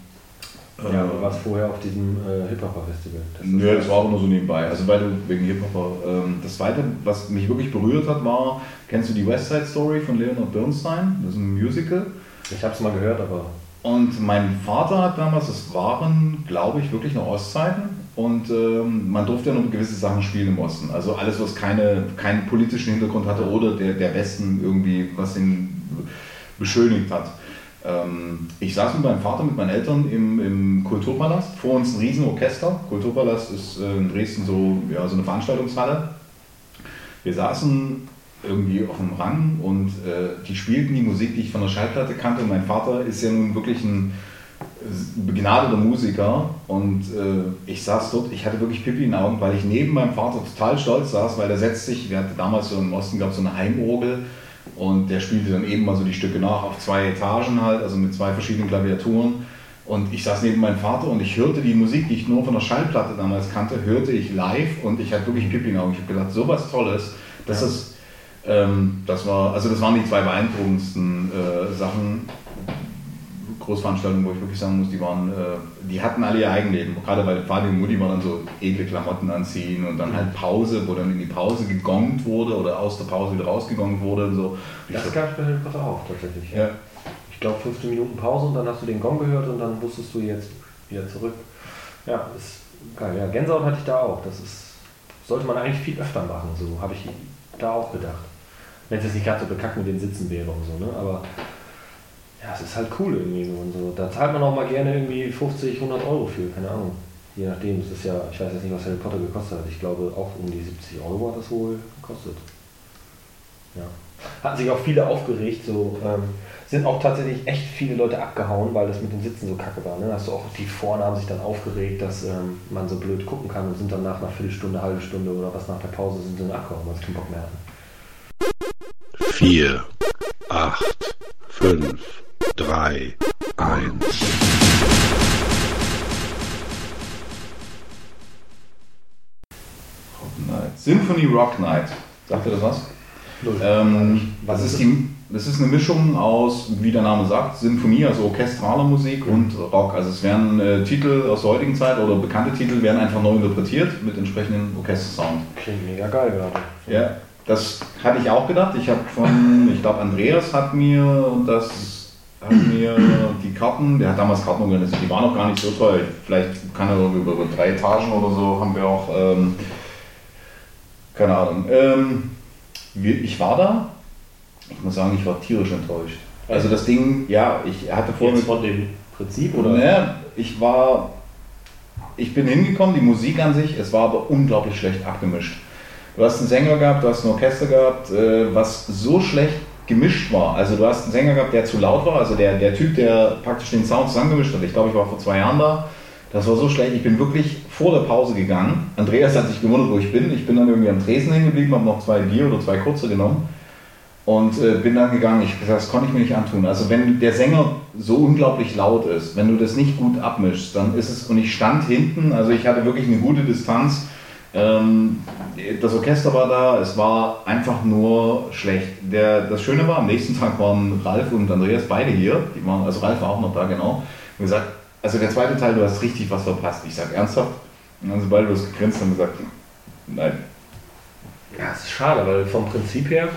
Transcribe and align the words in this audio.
Ja, 0.83 1.03
Äh, 1.05 1.07
du 1.07 1.21
warst 1.21 1.39
vorher 1.41 1.67
auf 1.69 1.79
diesem 1.79 2.17
äh, 2.27 2.51
ist- 2.53 3.45
Nö, 3.45 3.75
das 3.75 3.87
war 3.87 3.95
auch 3.97 4.09
nur 4.09 4.19
so 4.19 4.27
nebenbei. 4.27 4.67
Also 4.67 4.87
weil 4.87 4.99
du 4.99 5.05
wegen 5.27 5.45
Hip-Hop. 5.45 6.03
Ähm, 6.07 6.35
das 6.43 6.57
zweite, 6.57 6.83
was 7.03 7.29
mich 7.29 7.47
wirklich 7.47 7.71
berührt 7.71 8.07
hat, 8.07 8.23
war, 8.25 8.61
kennst 8.87 9.09
du 9.09 9.13
die 9.13 9.25
West 9.27 9.49
Side 9.49 9.65
Story 9.65 9.99
von 9.99 10.17
Leonard 10.19 10.51
Bernstein? 10.51 11.17
Das 11.23 11.33
ist 11.33 11.39
ein 11.39 11.53
Musical. 11.61 12.07
Ich 12.49 12.63
hab's 12.63 12.79
mal 12.79 12.91
gehört, 12.93 13.19
aber 13.21 13.45
Und 13.83 14.19
mein 14.21 14.55
Vater 14.65 15.01
hat 15.01 15.17
damals, 15.17 15.47
das 15.47 15.73
waren, 15.73 16.43
glaube 16.47 16.79
ich, 16.81 16.91
wirklich 16.91 17.13
noch 17.13 17.27
Ostzeiten. 17.27 17.83
Und 18.15 18.49
ähm, 18.49 19.09
man 19.09 19.25
durfte 19.25 19.49
ja 19.49 19.55
nur 19.55 19.71
gewisse 19.71 19.95
Sachen 19.95 20.21
spielen 20.21 20.49
im 20.49 20.59
Osten. 20.59 20.91
Also 20.91 21.15
alles, 21.15 21.39
was 21.39 21.55
keine, 21.55 22.03
keinen 22.17 22.45
politischen 22.45 22.91
Hintergrund 22.93 23.25
hatte 23.25 23.49
oder 23.49 23.75
der, 23.77 23.93
der 23.93 24.13
Westen 24.13 24.59
irgendwie 24.61 25.09
was 25.15 25.37
ihn 25.37 25.81
beschönigt 26.59 27.09
hat. 27.09 27.31
Ähm, 27.83 28.47
ich 28.59 28.73
saß 28.73 28.93
mit 28.95 29.03
meinem 29.03 29.21
Vater, 29.21 29.43
mit 29.43 29.55
meinen 29.55 29.69
Eltern 29.69 30.09
im, 30.11 30.39
im 30.39 30.83
Kulturpalast. 30.83 31.55
Vor 31.55 31.75
uns 31.75 31.95
ein 31.95 31.99
Riesenorchester. 31.99 32.79
Kulturpalast 32.89 33.51
ist 33.51 33.79
äh, 33.79 33.97
in 33.97 34.11
Dresden 34.11 34.45
so, 34.45 34.81
ja, 34.93 35.07
so 35.07 35.15
eine 35.15 35.23
Veranstaltungshalle. 35.23 36.09
Wir 37.23 37.33
saßen 37.33 38.07
irgendwie 38.43 38.85
auf 38.87 38.97
dem 38.97 39.13
Rang 39.13 39.59
und 39.61 39.89
äh, 39.89 40.43
die 40.47 40.55
spielten 40.55 40.95
die 40.95 41.01
Musik, 41.01 41.35
die 41.35 41.41
ich 41.41 41.51
von 41.51 41.61
der 41.61 41.69
Schallplatte 41.69 42.13
kannte. 42.13 42.43
Und 42.43 42.49
mein 42.49 42.65
Vater 42.65 43.05
ist 43.05 43.21
ja 43.23 43.31
nun 43.31 43.53
wirklich 43.53 43.83
ein 43.83 44.13
äh, 44.59 45.21
begnadeter 45.27 45.77
Musiker 45.77 46.49
und 46.67 47.01
äh, 47.01 47.69
ich 47.71 47.83
saß 47.83 48.11
dort, 48.11 48.31
ich 48.31 48.45
hatte 48.45 48.59
wirklich 48.59 48.83
Pipi 48.83 49.03
in 49.03 49.11
den 49.11 49.19
Augen, 49.19 49.39
weil 49.39 49.55
ich 49.55 49.63
neben 49.63 49.93
meinem 49.93 50.13
Vater 50.13 50.39
total 50.43 50.77
stolz 50.77 51.11
saß, 51.11 51.37
weil 51.37 51.47
der 51.47 51.57
setzt 51.57 51.85
sich, 51.85 52.09
wir 52.09 52.19
hatten 52.19 52.37
damals 52.37 52.69
so 52.69 52.77
im 52.77 52.93
Osten 52.93 53.19
gab 53.19 53.33
so 53.33 53.41
eine 53.41 53.55
Heimorgel 53.55 54.23
und 54.81 55.11
der 55.11 55.19
spielte 55.19 55.51
dann 55.51 55.63
eben 55.63 55.85
mal 55.85 55.95
so 55.95 56.03
die 56.03 56.13
Stücke 56.13 56.39
nach 56.39 56.63
auf 56.63 56.79
zwei 56.79 57.09
Etagen 57.09 57.61
halt, 57.61 57.83
also 57.83 57.97
mit 57.97 58.15
zwei 58.15 58.33
verschiedenen 58.33 58.67
Klaviaturen. 58.67 59.45
Und 59.85 60.11
ich 60.11 60.23
saß 60.23 60.41
neben 60.41 60.59
meinem 60.59 60.79
Vater 60.79 61.07
und 61.07 61.21
ich 61.21 61.37
hörte 61.37 61.61
die 61.61 61.75
Musik, 61.75 62.07
die 62.07 62.15
ich 62.15 62.27
nur 62.27 62.43
von 62.43 62.55
der 62.55 62.61
Schallplatte 62.61 63.13
damals 63.15 63.53
kannte, 63.53 63.75
hörte 63.85 64.11
ich 64.11 64.33
live 64.33 64.83
und 64.83 64.99
ich 64.99 65.13
hatte 65.13 65.27
wirklich 65.27 65.51
Pipi 65.51 65.67
in 65.67 65.73
den 65.73 65.77
Augen. 65.77 65.91
Ich 65.93 65.99
habe 66.01 66.11
gedacht, 66.13 66.31
sowas 66.33 66.71
Tolles, 66.71 67.13
das 67.45 67.61
Ja. 67.61 67.67
ist 67.67 67.95
ähm, 68.43 69.03
das 69.05 69.27
war, 69.27 69.53
also 69.53 69.69
das 69.69 69.79
waren 69.81 69.93
die 69.93 70.03
zwei 70.09 70.21
beeindruckendsten 70.21 71.31
äh, 71.31 71.71
Sachen, 71.77 72.27
Großveranstaltungen, 73.61 74.25
wo 74.25 74.31
ich 74.31 74.41
wirklich 74.41 74.59
sagen 74.59 74.79
muss, 74.79 74.89
die 74.89 74.99
waren, 74.99 75.31
äh, 75.31 75.57
die 75.89 76.01
hatten 76.01 76.23
alle 76.23 76.39
ihr 76.39 76.51
Eigenleben. 76.51 76.95
Gerade 77.03 77.25
weil 77.25 77.47
Vati 77.47 77.67
und 77.67 77.79
Mutti 77.79 77.99
waren 77.99 78.09
dann 78.09 78.21
so 78.21 78.41
edle 78.59 78.85
Klamotten 78.85 79.29
anziehen 79.29 79.87
und 79.87 79.97
dann 79.97 80.15
halt 80.15 80.33
Pause, 80.33 80.87
wo 80.87 80.93
dann 80.93 81.11
in 81.11 81.19
die 81.19 81.25
Pause 81.25 81.65
gegongt 81.65 82.25
wurde 82.25 82.57
oder 82.57 82.79
aus 82.79 82.97
der 82.97 83.05
Pause 83.05 83.35
wieder 83.35 83.45
rausgegongt 83.45 84.01
wurde 84.01 84.27
und 84.27 84.35
so. 84.35 84.57
Das 84.89 85.05
so, 85.05 85.11
gab 85.11 85.31
es 85.31 85.37
bei 85.37 85.53
Potter 85.63 85.83
auch 85.83 86.01
tatsächlich. 86.07 86.51
ja, 86.51 86.69
Ich 87.31 87.39
glaube 87.39 87.59
15 87.61 87.89
Minuten 87.89 88.17
Pause 88.17 88.47
und 88.47 88.55
dann 88.55 88.67
hast 88.67 88.81
du 88.81 88.85
den 88.85 88.99
Gong 88.99 89.19
gehört 89.19 89.47
und 89.47 89.59
dann 89.59 89.81
wusstest 89.81 90.13
du 90.13 90.19
jetzt 90.19 90.49
wieder 90.89 91.07
zurück. 91.07 91.33
Ja, 92.05 92.27
ist 92.35 92.61
geil. 92.97 93.15
Ja, 93.17 93.27
Gänsehaut 93.27 93.63
hatte 93.63 93.77
ich 93.79 93.85
da 93.85 93.99
auch. 93.99 94.21
Das 94.23 94.39
ist, 94.39 94.73
sollte 95.27 95.45
man 95.45 95.57
eigentlich 95.57 95.79
viel 95.79 95.99
öfter 95.99 96.23
machen, 96.23 96.49
so 96.59 96.81
habe 96.81 96.93
ich 96.93 97.07
da 97.59 97.73
auch 97.73 97.91
gedacht. 97.91 98.25
Wenn 98.89 98.97
es 98.97 99.05
jetzt 99.05 99.13
nicht 99.13 99.25
gerade 99.25 99.41
so 99.41 99.45
bekackt 99.45 99.77
mit 99.77 99.87
den 99.87 99.99
Sitzen 99.99 100.29
wäre 100.29 100.51
und 100.51 100.65
so, 100.65 100.85
ne? 100.85 100.91
Aber 100.93 101.21
ja, 102.43 102.53
es 102.55 102.61
ist 102.61 102.75
halt 102.75 102.87
cool 102.99 103.15
irgendwie 103.15 103.45
so 103.45 103.51
und 103.51 103.73
so. 103.73 103.93
Da 103.95 104.09
zahlt 104.09 104.33
man 104.33 104.41
auch 104.41 104.55
mal 104.55 104.67
gerne 104.67 104.95
irgendwie 104.95 105.31
50, 105.31 105.75
100 105.75 106.03
Euro 106.05 106.25
für, 106.25 106.47
keine 106.49 106.69
Ahnung. 106.69 106.95
Je 107.35 107.45
nachdem, 107.47 107.79
es 107.81 107.91
ist 107.91 108.05
ja, 108.05 108.15
ich 108.31 108.39
weiß 108.39 108.53
jetzt 108.53 108.63
nicht, 108.63 108.73
was 108.73 108.85
Harry 108.85 108.97
Potter 108.97 109.17
gekostet 109.17 109.59
hat. 109.59 109.65
Ich 109.69 109.79
glaube 109.79 110.11
auch 110.15 110.31
um 110.37 110.49
die 110.49 110.61
70 110.61 110.99
Euro 111.01 111.29
hat 111.29 111.37
das 111.37 111.49
wohl 111.51 111.79
gekostet. 112.01 112.35
Ja. 113.75 113.83
Hatten 114.43 114.57
sich 114.57 114.69
auch 114.69 114.79
viele 114.79 115.05
aufgeregt, 115.05 115.65
so 115.65 115.97
ähm, 116.03 116.23
sind 116.67 116.85
auch 116.85 117.01
tatsächlich 117.01 117.47
echt 117.47 117.67
viele 117.67 117.95
Leute 117.95 118.21
abgehauen, 118.21 118.73
weil 118.73 118.87
das 118.87 119.01
mit 119.01 119.11
den 119.11 119.21
Sitzen 119.21 119.47
so 119.47 119.55
kacke 119.55 119.83
war. 119.85 119.97
Ne? 119.97 120.11
Hast 120.11 120.27
du 120.27 120.33
auch 120.33 120.43
die 120.57 120.65
vorne 120.65 121.03
haben 121.03 121.15
sich 121.15 121.25
dann 121.25 121.39
aufgeregt, 121.39 122.01
dass 122.01 122.25
ähm, 122.25 122.59
man 122.69 122.87
so 122.87 122.97
blöd 122.97 123.25
gucken 123.25 123.49
kann 123.49 123.67
und 123.67 123.77
sind 123.77 123.91
dann 123.91 124.03
nach 124.03 124.17
einer 124.17 124.29
Viertelstunde, 124.29 124.81
halbe 124.81 125.01
Stunde 125.01 125.31
oder 125.31 125.53
was 125.53 125.67
nach 125.67 125.79
der 125.79 125.87
Pause 125.89 126.21
sind 126.21 126.37
sie 126.37 126.47
dann 126.47 126.57
abgehauen, 126.57 126.85
weil 126.85 126.95
sie 126.95 127.03
keinen 127.03 127.15
Bock 127.15 127.29
mehr 127.29 127.41
hatten. 127.41 127.57
4, 129.33 129.83
8, 130.49 131.15
5, 131.49 132.23
3, 132.55 133.15
1. 133.57 133.95
Rock 140.19 140.31
Night. 140.47 140.79
Symphony 140.79 141.25
Rock 141.25 141.59
Night. 141.59 141.89
Sagt 142.27 142.45
ihr 142.45 142.53
das 142.53 142.61
was? 142.61 142.81
Ähm, 143.61 144.33
Was 144.45 144.61
das, 144.61 144.73
ist 144.73 144.79
die, 144.79 145.09
das 145.29 145.47
ist 145.47 145.61
eine 145.61 145.71
Mischung 145.71 146.15
aus, 146.15 146.71
wie 146.79 146.91
der 146.91 147.01
Name 147.01 147.27
sagt, 147.27 147.57
Sinfonie, 147.57 148.05
also 148.05 148.25
orchestraler 148.25 148.83
Musik 148.83 149.25
und 149.27 149.53
Rock. 149.71 149.93
Also 149.93 150.09
es 150.09 150.23
werden 150.23 150.59
äh, 150.59 150.83
Titel 150.83 151.29
aus 151.29 151.41
der 151.41 151.51
heutigen 151.51 151.75
Zeit 151.75 151.97
oder 151.99 152.15
bekannte 152.15 152.55
Titel 152.57 152.81
werden 152.81 152.99
einfach 152.99 153.21
neu 153.21 153.35
interpretiert 153.35 154.01
mit 154.03 154.17
entsprechendem 154.17 154.75
Orchestersound. 154.77 155.41
Klingt 155.55 155.85
mega 155.85 156.07
geil 156.07 156.31
gerade. 156.31 156.65
Ja, 156.87 157.17
das 157.45 157.79
hatte 158.03 158.19
ich 158.21 158.29
auch 158.29 158.47
gedacht. 158.47 158.75
Ich 158.79 158.87
habe 158.87 158.99
von, 159.13 159.71
ich 159.73 159.81
glaube 159.81 159.99
Andreas 159.99 160.53
hat 160.53 160.73
mir 160.73 161.25
das, 161.47 161.69
hat 162.41 162.51
mir 162.51 162.95
die 163.43 163.53
Karten, 163.53 163.99
der 163.99 164.09
hat 164.09 164.17
damals 164.17 164.43
Karten 164.43 164.63
organisiert, 164.63 165.01
die 165.03 165.09
waren 165.09 165.25
auch 165.25 165.35
gar 165.35 165.49
nicht 165.49 165.61
so 165.61 165.71
teuer. 165.71 166.01
Vielleicht 166.25 166.73
kann 166.75 166.89
er 166.89 166.97
über, 166.97 167.31
über 167.31 167.45
drei 167.55 167.69
Etagen 167.69 168.11
oder 168.11 168.33
so 168.33 168.59
haben 168.59 168.75
wir 168.75 168.85
auch, 168.85 169.09
ähm, 169.15 169.55
keine 171.13 171.37
Ahnung. 171.37 171.65
Ähm, 171.69 172.31
wir, 172.95 173.21
ich 173.21 173.39
war 173.39 173.57
da, 173.57 173.89
ich 174.69 174.81
muss 174.83 174.95
sagen, 174.95 175.17
ich 175.19 175.25
war 175.25 175.39
tierisch 175.39 175.71
enttäuscht. 175.71 176.17
Also 176.47 176.67
das 176.67 176.85
Ding, 176.85 177.25
ja, 177.29 177.61
ich 177.63 177.91
hatte 177.91 178.11
vorher 178.11 178.37
Jetzt 178.37 178.47
von 178.47 178.61
dem 178.61 178.89
Prinzip 179.15 179.55
oder? 179.55 179.69
Ne, 179.69 180.15
ich 180.35 180.59
war, 180.59 181.11
ich 182.17 182.33
bin 182.33 182.47
hingekommen, 182.47 182.95
die 182.95 183.01
Musik 183.01 183.39
an 183.39 183.53
sich, 183.53 183.77
es 183.77 183.93
war 183.93 184.05
aber 184.05 184.29
unglaublich 184.29 184.77
schlecht 184.77 185.05
abgemischt. 185.05 185.57
Du 186.17 186.25
hast 186.25 186.39
einen 186.39 186.47
Sänger 186.47 186.77
gehabt, 186.77 187.03
du 187.03 187.07
hast 187.07 187.23
ein 187.23 187.31
Orchester 187.31 187.67
gehabt, 187.67 188.11
äh, 188.11 188.53
was 188.53 188.87
so 188.87 189.21
schlecht 189.21 189.59
gemischt 189.87 190.31
war. 190.31 190.55
Also 190.55 190.75
du 190.75 190.85
hast 190.85 191.03
einen 191.03 191.11
Sänger 191.11 191.35
gehabt, 191.35 191.53
der 191.53 191.65
zu 191.65 191.79
laut 191.79 192.05
war, 192.05 192.19
also 192.19 192.35
der, 192.35 192.57
der 192.57 192.73
Typ, 192.73 192.95
der 192.95 193.37
praktisch 193.43 193.71
den 193.71 193.85
Sound 193.85 194.09
zusammengemischt 194.09 194.53
hat. 194.53 194.63
Ich 194.63 194.73
glaube, 194.73 194.89
ich 194.89 194.95
war 194.95 195.05
vor 195.05 195.19
zwei 195.19 195.37
Jahren 195.37 195.59
da. 195.59 195.89
Das 196.31 196.47
war 196.47 196.55
so 196.55 196.69
schlecht. 196.69 196.93
Ich 196.93 197.03
bin 197.03 197.19
wirklich 197.19 197.57
vor 197.69 197.93
der 197.93 198.07
Pause 198.07 198.33
gegangen. 198.33 198.89
Andreas 198.95 199.35
hat 199.35 199.49
sich 199.49 199.61
gewundert, 199.61 199.91
wo 199.91 199.97
ich 199.97 200.11
bin. 200.11 200.31
Ich 200.33 200.47
bin 200.47 200.55
dann 200.55 200.69
irgendwie 200.69 200.89
am 200.89 201.03
Tresen 201.03 201.33
hängen 201.33 201.47
geblieben, 201.47 201.73
habe 201.73 201.83
noch 201.83 201.99
zwei 201.99 202.19
Bier 202.19 202.47
oder 202.47 202.61
zwei 202.61 202.77
kurze 202.77 203.09
genommen 203.09 203.49
und 204.25 204.61
äh, 204.61 204.75
bin 204.75 204.95
dann 204.95 205.11
gegangen. 205.11 205.41
Ich 205.43 205.53
das 205.67 205.89
konnte 205.89 206.07
ich 206.07 206.13
mir 206.13 206.19
nicht 206.19 206.35
antun. 206.35 206.65
Also 206.65 206.89
wenn 206.89 207.19
der 207.19 207.33
Sänger 207.33 207.75
so 207.97 208.15
unglaublich 208.15 208.75
laut 208.75 209.05
ist, 209.05 209.35
wenn 209.35 209.47
du 209.47 209.61
das 209.61 209.75
nicht 209.75 209.97
gut 209.97 210.19
abmischst, 210.19 210.75
dann 210.75 210.97
ist 210.97 211.09
es 211.09 211.23
und 211.23 211.37
ich 211.37 211.53
stand 211.53 211.85
hinten. 211.85 212.31
Also 212.31 212.51
ich 212.51 212.65
hatte 212.67 212.85
wirklich 212.85 213.07
eine 213.07 213.17
gute 213.17 213.41
Distanz. 213.41 214.07
Ähm, 214.53 215.23
das 215.81 215.93
Orchester 215.93 216.33
war 216.33 216.47
da, 216.49 216.79
es 216.79 216.97
war 216.97 217.41
einfach 217.45 217.83
nur 217.85 218.49
schlecht. 218.51 218.87
Der, 219.01 219.41
das 219.41 219.61
Schöne 219.61 219.87
war, 219.87 219.99
am 219.99 220.07
nächsten 220.07 220.37
Tag 220.37 220.59
waren 220.59 220.99
Ralf 221.03 221.31
und 221.31 221.49
Andreas 221.49 221.83
beide 221.87 222.11
hier. 222.11 222.43
Die 222.55 222.65
waren, 222.65 222.83
also 222.83 222.99
Ralf 222.99 223.21
war 223.21 223.29
auch 223.29 223.39
noch 223.41 223.53
da, 223.53 223.65
genau. 223.65 224.03
Und 224.37 224.45
gesagt, 224.45 224.67
also 225.01 225.17
der 225.17 225.29
zweite 225.29 225.55
Teil, 225.57 225.73
du 225.73 225.83
hast 225.83 226.01
richtig 226.01 226.29
was 226.29 226.43
verpasst. 226.43 226.83
Ich 226.85 226.93
sage 226.95 227.15
ernsthaft. 227.15 227.49
Und 228.01 228.09
dann 228.09 228.11
haben 228.17 228.21
sie 228.21 228.27
beide 228.29 228.47
bloß 228.47 228.71
gegrinst 228.71 229.01
und 229.01 229.11
gesagt, 229.11 229.39
nein. 230.07 230.43
Ja, 231.57 231.71
es 231.73 231.81
ist 231.83 231.91
schade, 231.91 232.25
weil 232.25 232.45
vom 232.45 232.65
Prinzip 232.69 233.09
her 233.09 233.29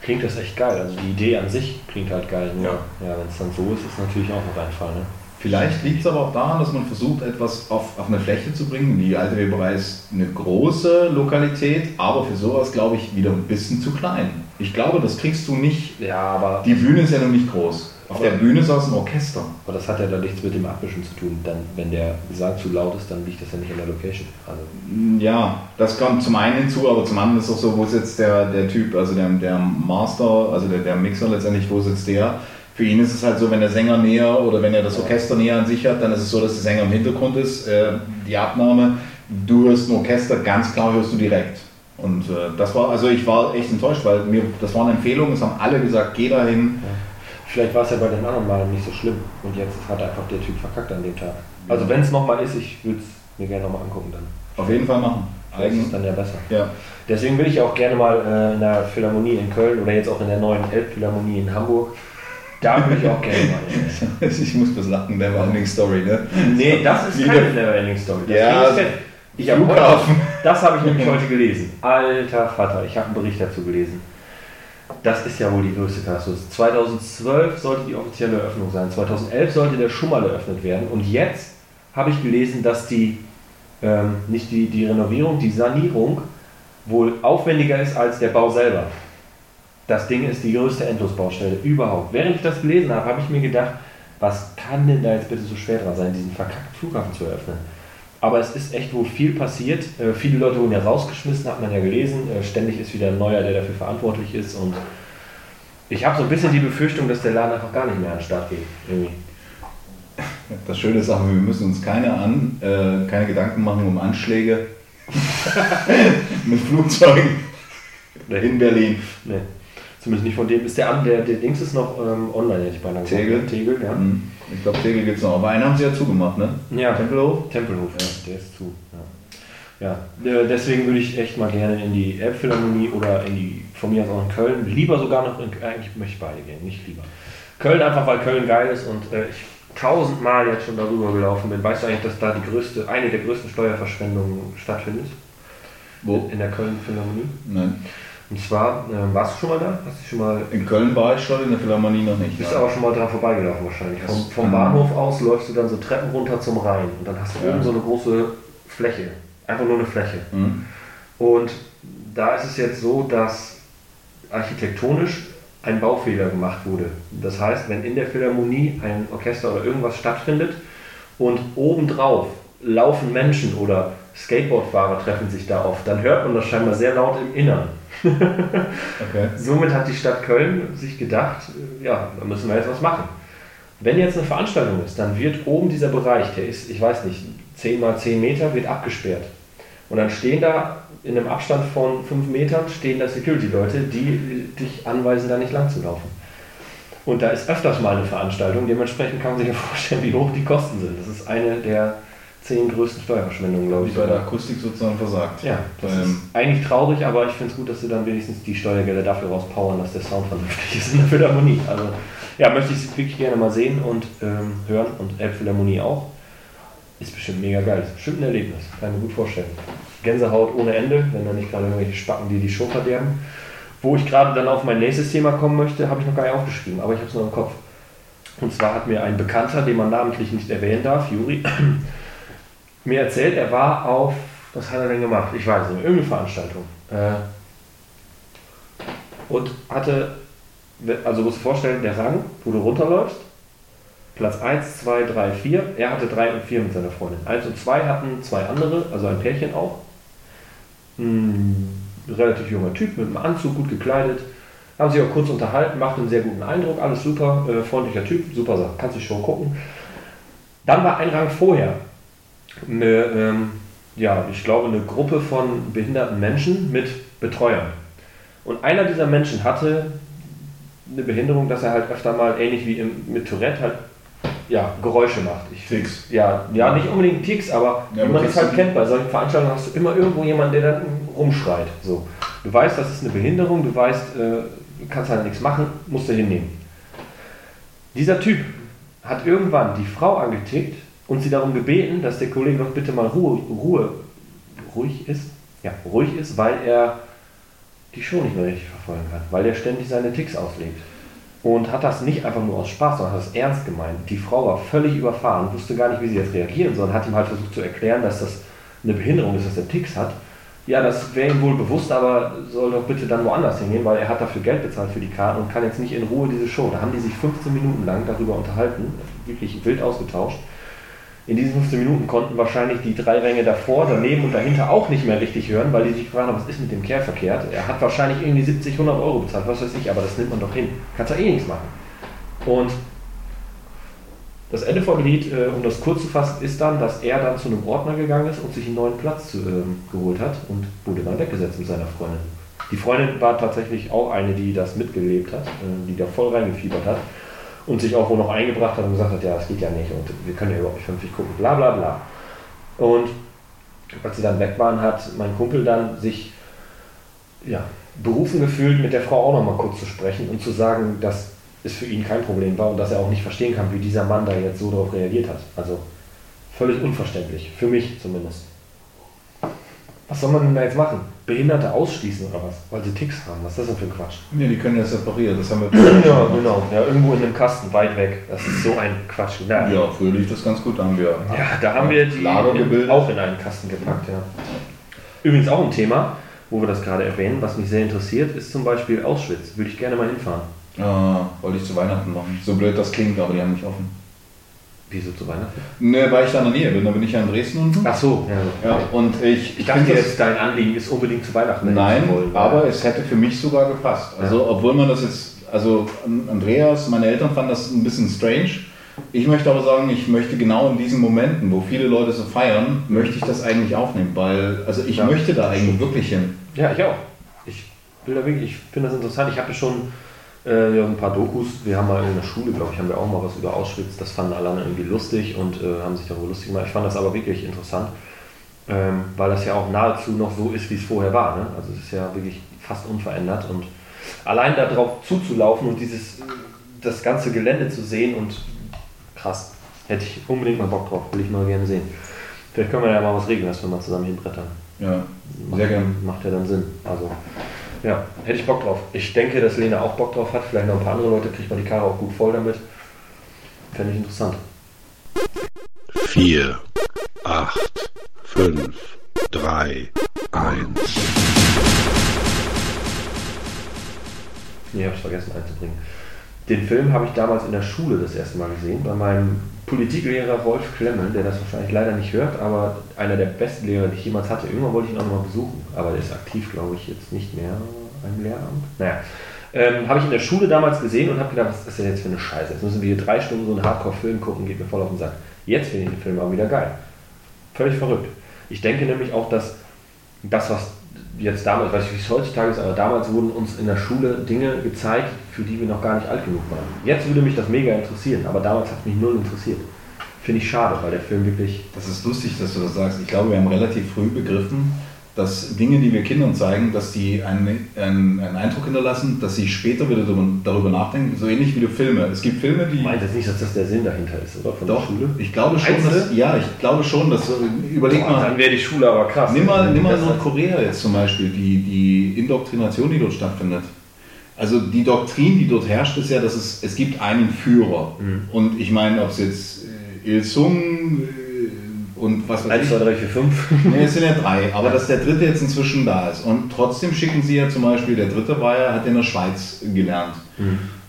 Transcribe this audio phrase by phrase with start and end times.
[0.00, 0.80] klingt das echt geil.
[0.80, 2.50] Also die Idee an sich klingt halt geil.
[2.56, 2.70] Nur, Ja.
[3.06, 4.88] ja, wenn es dann so ist, ist natürlich auch noch ein Fall.
[4.94, 5.02] Ne?
[5.42, 8.66] Vielleicht liegt es aber auch daran, dass man versucht, etwas auf, auf eine Fläche zu
[8.66, 8.98] bringen.
[9.00, 13.82] Die alte Weberei ist eine große Lokalität, aber für sowas glaube ich wieder ein bisschen
[13.82, 14.30] zu klein.
[14.60, 15.98] Ich glaube, das kriegst du nicht.
[16.00, 17.90] Ja, aber, Die Bühne ist ja noch nicht groß.
[18.08, 19.40] Auf der Bühne saß ein Orchester.
[19.64, 21.38] aber das hat ja dann nichts mit dem Abwischen zu tun.
[21.42, 24.26] Dann, wenn der Gesang zu laut ist, dann liegt das ja nicht an der Location.
[24.46, 24.60] Also,
[25.18, 28.46] Ja, das kommt zum einen hinzu, aber zum anderen ist auch so, wo sitzt der,
[28.52, 32.34] der Typ, also der, der Master, also der, der Mixer letztendlich, wo sitzt der?
[32.74, 35.34] Für ihn ist es halt so, wenn der Sänger näher oder wenn er das Orchester
[35.34, 37.92] näher an sich hat, dann ist es so, dass der Sänger im Hintergrund ist, äh,
[38.26, 38.98] die Abnahme.
[39.46, 41.60] Du hörst ein Orchester, ganz klar hörst du direkt.
[41.98, 45.42] Und äh, das war, also ich war echt enttäuscht, weil mir, das waren Empfehlungen, es
[45.42, 46.82] haben alle gesagt, geh dahin.
[47.46, 49.16] vielleicht war es ja bei den anderen Malen nicht so schlimm.
[49.42, 51.34] Und jetzt hat einfach der Typ verkackt an dem Tag.
[51.68, 53.04] Also wenn es nochmal ist, ich würde es
[53.38, 54.26] mir gerne nochmal angucken dann.
[54.56, 55.24] Auf jeden Fall machen.
[55.54, 56.38] Vielleicht ist es dann ja besser.
[56.48, 56.70] ja.
[57.08, 60.20] Deswegen will ich auch gerne mal äh, in der Philharmonie in Köln oder jetzt auch
[60.20, 61.88] in der neuen Elbphilharmonie in Hamburg
[62.62, 64.28] Da würde ich auch gerne mal.
[64.28, 66.26] ich muss was lachen, Neverending Story, ne?
[66.56, 68.20] Nee, das ist keine Neverending Story.
[68.28, 68.76] Das Ja,
[69.36, 69.82] ich habe heute,
[70.44, 71.72] das habe ich nämlich heute gelesen.
[71.80, 74.00] Alter Vater, ich habe einen Bericht dazu gelesen.
[75.02, 76.38] Das ist ja wohl die größte Katastrophe.
[76.50, 78.90] 2012 sollte die offizielle Eröffnung sein.
[78.90, 80.86] 2011 sollte der schon mal eröffnet werden.
[80.88, 81.54] Und jetzt
[81.94, 83.18] habe ich gelesen, dass die,
[83.82, 86.22] ähm, nicht die, die Renovierung, die Sanierung
[86.86, 88.84] wohl aufwendiger ist als der Bau selber.
[89.92, 92.14] Das Ding ist die größte Endlosbaustelle überhaupt.
[92.14, 93.74] Während ich das gelesen habe, habe ich mir gedacht,
[94.20, 97.58] was kann denn da jetzt bitte so schwer dran sein, diesen verkackten Flughafen zu eröffnen?
[98.22, 99.84] Aber es ist echt wohl viel passiert.
[100.00, 102.22] Äh, viele Leute wurden ja rausgeschmissen, hat man ja gelesen.
[102.30, 104.54] Äh, ständig ist wieder ein neuer, der dafür verantwortlich ist.
[104.54, 104.72] Und
[105.90, 108.16] ich habe so ein bisschen die Befürchtung, dass der Laden einfach gar nicht mehr an
[108.16, 108.64] den Start geht.
[108.88, 109.10] Irgendwie.
[110.66, 114.68] Das Schöne ist auch, wir müssen uns keine, an, äh, keine Gedanken machen um Anschläge
[116.46, 117.28] mit Flugzeugen
[118.30, 118.96] in Berlin.
[119.26, 119.40] Nee.
[120.02, 120.66] Zumindest nicht von dem.
[120.66, 123.22] Ist der an, der, der Dings ist noch ähm, online, hätte ich beinahe gesagt.
[123.22, 123.46] Tegel?
[123.46, 123.92] Tegel, ja.
[123.92, 124.22] Hm.
[124.52, 125.36] Ich glaube, Tegel gibt es noch.
[125.36, 126.48] Aber einen haben sie ja zugemacht, ne?
[126.70, 126.92] Ja.
[126.92, 127.48] Tempelhof?
[127.50, 128.72] Tempelhof, ja, der ist zu.
[128.92, 128.98] Ja.
[129.82, 133.92] Ja, äh, deswegen würde ich echt mal gerne in die Elbphilharmonie oder in die, von
[133.92, 136.86] mir aus auch in Köln, lieber sogar noch in, eigentlich möchte ich beide gehen, nicht
[136.86, 137.02] lieber.
[137.58, 139.36] Köln einfach, weil Köln geil ist und äh, ich
[139.74, 141.62] tausendmal jetzt schon darüber gelaufen bin.
[141.62, 145.06] Weißt du eigentlich, dass da die größte, eine der größten Steuerverschwendungen stattfindet?
[146.02, 146.28] Wo?
[146.32, 147.24] In der Köln Philharmonie.
[147.46, 147.84] Nein.
[148.30, 149.78] Und zwar, äh, warst du schon mal da?
[149.86, 152.38] Hast du schon mal In Köln war ich schon, in der Philharmonie noch nicht.
[152.38, 152.60] bist nein.
[152.62, 154.00] aber schon mal dran vorbeigelaufen wahrscheinlich.
[154.02, 157.20] Vom, Das vom Bahnhof aus läufst du dann so Treppen runter zum Rhein und dann
[157.20, 157.54] hast du Ja.
[157.54, 158.24] oben so eine große
[158.68, 159.08] Fläche.
[159.46, 160.18] Einfach nur eine Fläche.
[160.30, 160.64] Hm.
[161.18, 161.50] Und
[162.14, 163.56] da ist es jetzt so, dass
[164.30, 165.26] architektonisch
[165.62, 166.86] ein Baufehler gemacht wurde.
[167.10, 170.54] Das heißt, wenn in der Philharmonie ein Orchester oder irgendwas stattfindet
[171.18, 172.28] und obendrauf
[172.62, 177.18] laufen Menschen oder Skateboardfahrer treffen sich da auf, dann hört man das scheinbar sehr laut
[177.20, 177.68] im Innern.
[178.04, 179.28] Okay.
[179.36, 181.42] Somit hat die Stadt Köln sich gedacht,
[181.82, 183.04] ja, da müssen wir jetzt was machen.
[183.80, 187.24] Wenn jetzt eine Veranstaltung ist, dann wird oben dieser Bereich, der ist, ich weiß nicht,
[187.56, 189.24] 10 mal 10 Meter, wird abgesperrt.
[189.88, 194.86] Und dann stehen da in einem Abstand von 5 Metern, stehen da Security-Leute, die dich
[194.86, 196.08] anweisen, da nicht lang zu laufen.
[197.04, 200.30] Und da ist öfters mal eine Veranstaltung, dementsprechend kann man sich ja vorstellen, wie hoch
[200.34, 200.96] die Kosten sind.
[200.98, 201.96] Das ist eine der
[202.42, 203.94] zehn größten Steuerverschwendungen, glaube ich.
[203.94, 205.44] bei der Akustik sozusagen versagt.
[205.44, 208.54] Ja, das ist eigentlich traurig, aber ich finde es gut, dass sie dann wenigstens die
[208.54, 211.60] Steuergelder dafür rauspowern, dass der Sound vernünftig ist in der Philharmonie.
[211.68, 211.88] Also
[212.38, 216.08] ja, möchte ich wirklich gerne mal sehen und ähm, hören und Elbphilharmonie auch.
[216.98, 219.46] Ist bestimmt mega geil, ist bestimmt ein Erlebnis, kann ich mir gut vorstellen.
[220.02, 223.18] Gänsehaut ohne Ende, wenn da nicht gerade irgendwelche Spacken, die die Show verderben.
[223.82, 226.34] Wo ich gerade dann auf mein nächstes Thema kommen möchte, habe ich noch gar nicht
[226.34, 227.52] aufgeschrieben, aber ich habe es nur im Kopf.
[228.40, 231.42] Und zwar hat mir ein Bekannter, den man namentlich nicht erwähnen darf, Juri,
[232.84, 234.14] mir erzählt, er war auf,
[234.54, 235.32] was hat er denn gemacht?
[235.36, 236.64] Ich weiß nicht, irgendeine Veranstaltung.
[236.90, 237.14] Äh,
[239.28, 240.16] und hatte,
[241.04, 243.16] also musst du vorstellen, der Rang, wo du runterläufst,
[244.14, 247.18] Platz 1, 2, 3, 4, er hatte 3 und 4 mit seiner Freundin.
[247.24, 249.78] 1 und 2 hatten zwei andere, also ein Pärchen auch.
[250.98, 254.20] Ein relativ junger Typ mit einem Anzug, gut gekleidet.
[254.78, 258.34] Haben sich auch kurz unterhalten, macht einen sehr guten Eindruck, alles super, äh, freundlicher Typ,
[258.34, 259.56] super Sache, kannst du schon gucken.
[260.66, 261.74] Dann war ein Rang vorher
[262.68, 263.50] eine, ähm,
[263.96, 266.88] ja, ich glaube, eine Gruppe von behinderten Menschen mit
[267.20, 267.66] Betreuern.
[268.44, 269.92] Und einer dieser Menschen hatte
[270.92, 273.74] eine Behinderung, dass er halt öfter mal, ähnlich wie im, mit Tourette, halt
[274.48, 275.46] ja, Geräusche macht.
[275.52, 276.10] Ich, Ticks.
[276.10, 279.54] Ja, ja, nicht unbedingt Ticks, aber Ja, wie man es halt kennt, bei solchen Veranstaltungen
[279.54, 280.82] hast du immer irgendwo jemanden, der dann
[281.16, 281.68] rumschreit.
[281.82, 282.06] So.
[282.44, 286.08] Du weißt, das ist eine Behinderung, du weißt, äh, du kannst halt nichts machen, musst
[286.08, 286.50] du hinnehmen.
[287.94, 288.38] Dieser Typ
[289.02, 290.81] hat irgendwann die Frau angetickt
[291.12, 293.90] und sie darum gebeten, dass der Kollege doch bitte mal Ruhe, Ruhe,
[294.74, 295.24] ruhig ist.
[295.62, 297.00] Ja, ruhig ist, weil er
[297.94, 300.80] die Show nicht mehr richtig verfolgen kann, weil er ständig seine Ticks auslegt.
[301.42, 303.98] Und hat das nicht einfach nur aus Spaß, sondern hat das ernst gemeint.
[304.08, 307.14] Die Frau war völlig überfahren, wusste gar nicht, wie sie jetzt reagieren soll, hat ihm
[307.14, 308.38] halt versucht zu erklären, dass das
[308.82, 310.14] eine Behinderung ist, dass er Ticks hat.
[310.66, 314.08] Ja, das wäre ihm wohl bewusst, aber soll doch bitte dann woanders hingehen, weil er
[314.08, 316.70] hat dafür Geld bezahlt für die Karten und kann jetzt nicht in Ruhe diese Show.
[316.72, 318.94] Da haben die sich 15 Minuten lang darüber unterhalten,
[319.26, 320.38] wirklich wild ausgetauscht.
[321.26, 325.06] In diesen 15 Minuten konnten wahrscheinlich die drei Ränge davor, daneben und dahinter auch nicht
[325.06, 327.46] mehr richtig hören, weil die sich gefragt haben, was ist mit dem Kerl verkehrt.
[327.52, 330.40] Er hat wahrscheinlich irgendwie 70, 100 Euro bezahlt, was weiß ich, aber das nimmt man
[330.40, 330.68] doch hin.
[330.96, 331.68] Kannst ja eh nichts machen.
[332.44, 332.72] Und
[334.50, 337.38] das Ende vom Lied, äh, um das kurz zu fassen, ist dann, dass er dann
[337.38, 341.02] zu einem Ordner gegangen ist und sich einen neuen Platz ähm, geholt hat und wurde
[341.02, 342.18] dann weggesetzt mit seiner Freundin.
[342.72, 346.84] Die Freundin war tatsächlich auch eine, die das mitgelebt hat, äh, die da voll reingefiebert
[346.84, 346.98] hat
[347.66, 349.90] und sich auch wohl noch eingebracht hat und gesagt hat, ja, das geht ja nicht
[349.90, 352.00] und wir können ja überhaupt nicht vernünftig gucken, bla bla bla.
[352.78, 353.08] Und
[354.02, 356.32] als sie dann weg waren, hat mein Kumpel dann sich
[357.46, 357.64] ja,
[358.02, 361.32] berufen gefühlt, mit der Frau auch noch mal kurz zu sprechen und zu sagen, dass
[361.64, 364.04] es für ihn kein Problem war und dass er auch nicht verstehen kann, wie dieser
[364.04, 365.38] Mann da jetzt so darauf reagiert hat.
[365.56, 365.78] Also
[366.56, 368.44] völlig unverständlich, für mich zumindest.
[370.08, 371.00] Was soll man denn da jetzt machen?
[371.32, 372.54] Behinderte ausschließen oder was?
[372.70, 373.40] Weil sie Ticks haben.
[373.42, 374.16] Was ist das denn für ein Quatsch?
[374.38, 375.70] Ja, die können ja separieren, das haben wir.
[376.04, 376.62] Ja, genau.
[376.72, 378.28] Ja, irgendwo in einem Kasten, weit weg.
[378.30, 379.40] Das ist so ein Quatsch.
[379.48, 381.04] Na, Ja, früher lief das ganz gut, da haben wir.
[381.10, 384.22] Ja, da haben wir die Lager in, auch in einen Kasten gepackt, ja.
[385.22, 386.16] Übrigens auch ein Thema,
[386.50, 389.56] wo wir das gerade erwähnen, was mich sehr interessiert, ist zum Beispiel Auschwitz.
[389.56, 390.42] Würde ich gerne mal hinfahren.
[390.78, 392.40] Ah, wollte ich zu Weihnachten machen.
[392.44, 394.01] So blöd das klingt, aber die haben nicht offen.
[394.92, 395.60] Wieso zu Weihnachten?
[395.80, 397.80] Ne, weil ich da in der Nähe bin, da bin ich ja in Dresden unten.
[397.84, 398.28] Ach so,
[398.62, 398.68] ja.
[398.70, 401.72] Ja, und ich, Ich dachte jetzt, dein Anliegen ist unbedingt zu Weihnachten.
[401.72, 402.30] Nein, wollen.
[402.36, 404.12] aber es hätte für mich sogar gepasst.
[404.20, 405.88] Also, obwohl man das jetzt, also
[406.30, 408.50] Andreas, meine Eltern fanden das ein bisschen strange.
[409.12, 412.82] Ich möchte aber sagen, ich möchte genau in diesen Momenten, wo viele Leute so feiern,
[412.88, 416.36] möchte ich das eigentlich aufnehmen, weil, also ich Ja, möchte da eigentlich wirklich hin.
[416.54, 416.94] Ja, ich auch.
[417.46, 417.64] Ich
[418.04, 419.32] will da wirklich, ich finde das interessant.
[419.32, 419.90] Ich habe schon
[420.44, 421.46] äh, ja, ein paar Dokus.
[421.64, 423.96] Wir haben mal in der Schule, glaube ich, haben wir auch mal was über Auschwitz.
[423.98, 426.64] Das fanden alle irgendwie lustig und äh, haben sich darüber lustig gemacht.
[426.66, 427.88] Ich fand das aber wirklich interessant,
[428.68, 431.36] ähm, weil das ja auch nahezu noch so ist, wie es vorher war.
[431.36, 431.46] Ne?
[431.56, 433.64] Also es ist ja wirklich fast unverändert und
[434.24, 436.18] allein darauf zuzulaufen und dieses
[436.80, 438.40] das ganze Gelände zu sehen und
[439.14, 439.52] krass,
[439.86, 441.82] hätte ich unbedingt mal Bock drauf, will ich mal gerne sehen.
[442.52, 444.46] Vielleicht können wir ja mal was regeln, dass wir mal zusammen hinbrettern.
[444.78, 445.02] Ja,
[445.56, 445.86] sehr gerne.
[446.04, 446.64] macht ja dann Sinn.
[446.84, 447.10] Also,
[447.82, 448.78] ja, hätte ich Bock drauf.
[448.92, 450.44] Ich denke, dass Lena auch Bock drauf hat.
[450.48, 452.56] Vielleicht noch ein paar andere Leute, kriegt man die Karre auch gut voll damit.
[453.72, 454.36] Fände ich interessant.
[455.94, 456.58] 4,
[457.24, 457.90] 8,
[458.24, 458.98] 5,
[459.30, 459.90] 3,
[460.32, 460.68] 1.
[464.72, 465.78] Nee, habe ich vergessen einzubringen.
[466.48, 470.40] Den Film habe ich damals in der Schule das erste Mal gesehen, bei meinem Politiklehrer
[470.40, 474.04] Rolf Klemmel, der das wahrscheinlich leider nicht hört, aber einer der besten Lehrer, die ich
[474.04, 474.46] jemals hatte.
[474.46, 477.34] Irgendwann wollte ich ihn auch nochmal besuchen, aber der ist aktiv, glaube ich, jetzt nicht
[477.34, 477.52] mehr
[478.04, 478.64] im Lehramt.
[478.78, 479.00] Naja,
[479.54, 482.02] ähm, habe ich in der Schule damals gesehen und habe gedacht, was ist denn jetzt
[482.02, 482.54] für eine Scheiße?
[482.54, 484.98] Jetzt müssen wir hier drei Stunden so einen Hardcore-Film gucken, geht mir voll auf den
[484.98, 485.12] Sack.
[485.46, 486.70] Jetzt finde ich den Film aber wieder geil.
[487.54, 488.08] Völlig verrückt.
[488.48, 489.54] Ich denke nämlich auch, dass
[490.22, 490.70] das, was
[491.18, 494.14] jetzt damals, weiß ich wie es heutzutage ist, aber damals wurden uns in der Schule
[494.28, 496.64] Dinge gezeigt, für die wir noch gar nicht alt genug waren.
[496.84, 499.58] Jetzt würde mich das mega interessieren, aber damals hat mich null interessiert.
[500.22, 501.64] Finde ich schade, weil der Film wirklich.
[501.74, 503.00] Das ist lustig, dass du das sagst.
[503.00, 504.72] Ich glaube, wir haben relativ früh begriffen,
[505.14, 509.46] dass Dinge, die wir Kindern zeigen, dass die einen, einen, einen Eindruck hinterlassen, dass sie
[509.46, 510.04] später wieder
[510.42, 511.14] darüber, nachdenken.
[511.18, 512.06] So ähnlich wie du Filme.
[512.06, 512.80] Es gibt Filme, die.
[512.82, 514.54] Meine jetzt nicht, dass das der Sinn dahinter ist, oder?
[514.54, 515.10] Von Doch, der Schule?
[515.18, 517.30] ich glaube schon, Meinst dass, ja, ich glaube schon, dass,
[517.74, 519.32] überleg Boah, mal, Dann wäre die Schule aber krass.
[519.34, 523.64] nimm mal, nimm mal Das- Nordkorea jetzt zum Beispiel, die, die Indoktrination, die dort stattfindet.
[524.34, 527.96] Also die Doktrin, die dort herrscht, ist ja, dass es, es gibt einen Führer.
[528.00, 528.22] Mhm.
[528.32, 529.64] Und ich meine, ob es jetzt
[530.04, 531.02] Il Sung
[532.02, 533.50] und was weiß 1, ich, 2, 3, 4, 5.
[533.64, 536.24] Nee, es sind ja drei, aber dass der dritte jetzt inzwischen da ist.
[536.24, 539.02] Und trotzdem schicken sie ja zum Beispiel, der dritte war ja, hat ja in der
[539.04, 540.14] Schweiz gelernt,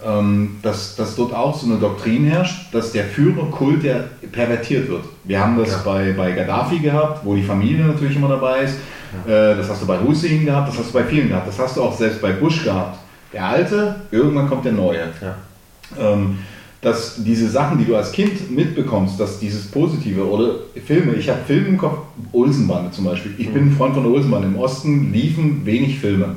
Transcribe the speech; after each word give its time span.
ähm, 0.06 0.58
dass, 0.62 0.96
dass 0.96 1.16
dort 1.16 1.34
auch 1.34 1.56
so 1.58 1.68
eine 1.68 1.78
Doktrin 1.80 2.26
herrscht, 2.26 2.74
dass 2.74 2.92
der 2.92 3.06
Führerkult 3.06 3.84
ja 3.84 3.96
pervertiert 4.32 4.90
wird. 4.90 5.04
Wir 5.24 5.40
haben 5.40 5.58
das 5.58 5.70
Ja. 5.72 5.82
bei, 5.86 6.12
bei 6.14 6.32
Gaddafi 6.32 6.80
gehabt, 6.80 7.22
wo 7.24 7.36
die 7.36 7.44
Familie 7.44 7.86
natürlich 7.86 8.16
immer 8.18 8.28
dabei 8.30 8.62
ist. 8.64 8.76
Äh, 9.28 9.56
das 9.56 9.70
hast 9.70 9.82
du 9.84 9.86
bei 9.86 10.00
Hussein 10.00 10.46
gehabt, 10.46 10.70
das 10.70 10.80
hast 10.80 10.90
du 10.90 10.94
bei 10.94 11.04
vielen 11.04 11.30
gehabt. 11.30 11.48
Das 11.48 11.60
hast 11.60 11.78
du 11.78 11.84
auch 11.84 11.96
selbst 11.96 12.22
bei 12.22 12.32
Bush 12.32 12.64
gehabt. 12.64 12.98
Der 13.32 13.46
alte, 13.46 13.96
irgendwann 14.12 14.48
kommt 14.50 14.66
der 14.66 14.74
neue 14.74 14.98
Ja. 15.22 15.36
ähm, 16.00 16.40
dass 16.84 17.24
diese 17.24 17.50
Sachen, 17.50 17.78
die 17.78 17.86
du 17.86 17.96
als 17.96 18.12
Kind 18.12 18.52
mitbekommst, 18.52 19.18
dass 19.20 19.40
dieses 19.40 19.68
Positive 19.68 20.30
oder 20.30 20.56
Filme, 20.86 21.14
ich 21.16 21.30
habe 21.30 21.40
Filme 21.48 21.70
im 21.70 21.78
Kopf, 21.78 22.00
Olsenbande 22.34 22.92
zum 22.92 23.06
Beispiel. 23.06 23.34
Ich 23.38 23.50
bin 23.50 23.68
ein 23.68 23.72
Freund 23.72 23.96
von 23.96 24.06
Olsenbande. 24.06 24.48
Im 24.50 24.58
Osten 24.58 25.14
liefen 25.14 25.66
wenig 25.66 26.00
Filme. 26.00 26.36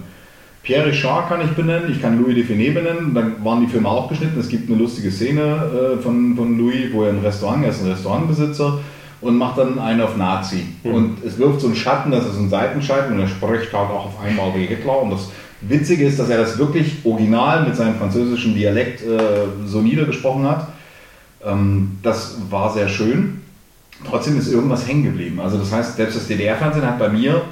Pierre 0.63 0.87
Richard 0.87 1.29
kann 1.29 1.41
ich 1.41 1.51
benennen, 1.51 1.91
ich 1.91 2.01
kann 2.01 2.21
Louis 2.21 2.35
Define 2.35 2.73
benennen, 2.73 3.15
dann 3.15 3.45
waren 3.45 3.61
die 3.61 3.69
Filme 3.69 3.89
auch 3.89 4.09
geschnitten. 4.09 4.39
Es 4.39 4.49
gibt 4.49 4.69
eine 4.69 4.79
lustige 4.79 5.11
Szene 5.11 5.97
äh, 5.97 6.03
von, 6.03 6.35
von 6.37 6.59
Louis, 6.59 6.93
wo 6.93 7.05
er 7.05 7.11
ein 7.11 7.21
Restaurant, 7.21 7.65
er 7.65 7.71
ist 7.71 7.85
ein 7.85 7.91
Restaurantbesitzer 7.91 8.81
und 9.21 9.39
macht 9.39 9.59
dann 9.59 9.79
einen 9.79 10.01
auf 10.01 10.17
Nazi. 10.17 10.65
Und 10.85 11.25
es 11.25 11.39
wirft 11.39 11.61
so 11.61 11.69
einen 11.69 11.77
Schatten, 11.77 12.11
das 12.11 12.27
ist 12.27 12.39
ein 12.39 12.51
Seitenschatten 12.51 13.15
und 13.15 13.21
er 13.21 13.29
spricht 13.29 13.73
halt 13.73 13.91
auch 13.91 14.07
auf 14.07 14.21
einmal 14.21 14.55
wie 14.55 14.67
Hitler. 14.67 15.03
Und 15.03 15.11
das 15.11 15.31
Witzige 15.61 16.07
ist, 16.07 16.19
dass 16.19 16.29
er 16.29 16.39
das 16.39 16.59
wirklich 16.59 16.99
original 17.05 17.65
mit 17.65 17.77
seinem 17.77 17.97
französischen 17.97 18.55
Dialekt 18.55 19.03
äh, 19.03 19.19
so 19.67 19.81
niedergesprochen 19.81 20.49
hat. 20.49 20.69
Ähm, 21.45 21.99
das 22.03 22.37
war 22.51 22.73
sehr 22.73 22.89
schön. 22.89 23.41
Trotzdem 24.05 24.39
ist 24.39 24.53
irgendwas 24.53 24.87
hängen 24.87 25.05
geblieben. 25.05 25.41
Also 25.41 25.59
das 25.59 25.73
heißt, 25.73 25.97
selbst 25.97 26.17
das 26.17 26.29
DDR-Fernsehen 26.29 26.87
hat 26.87 26.99
bei 26.99 27.09
mir 27.09 27.43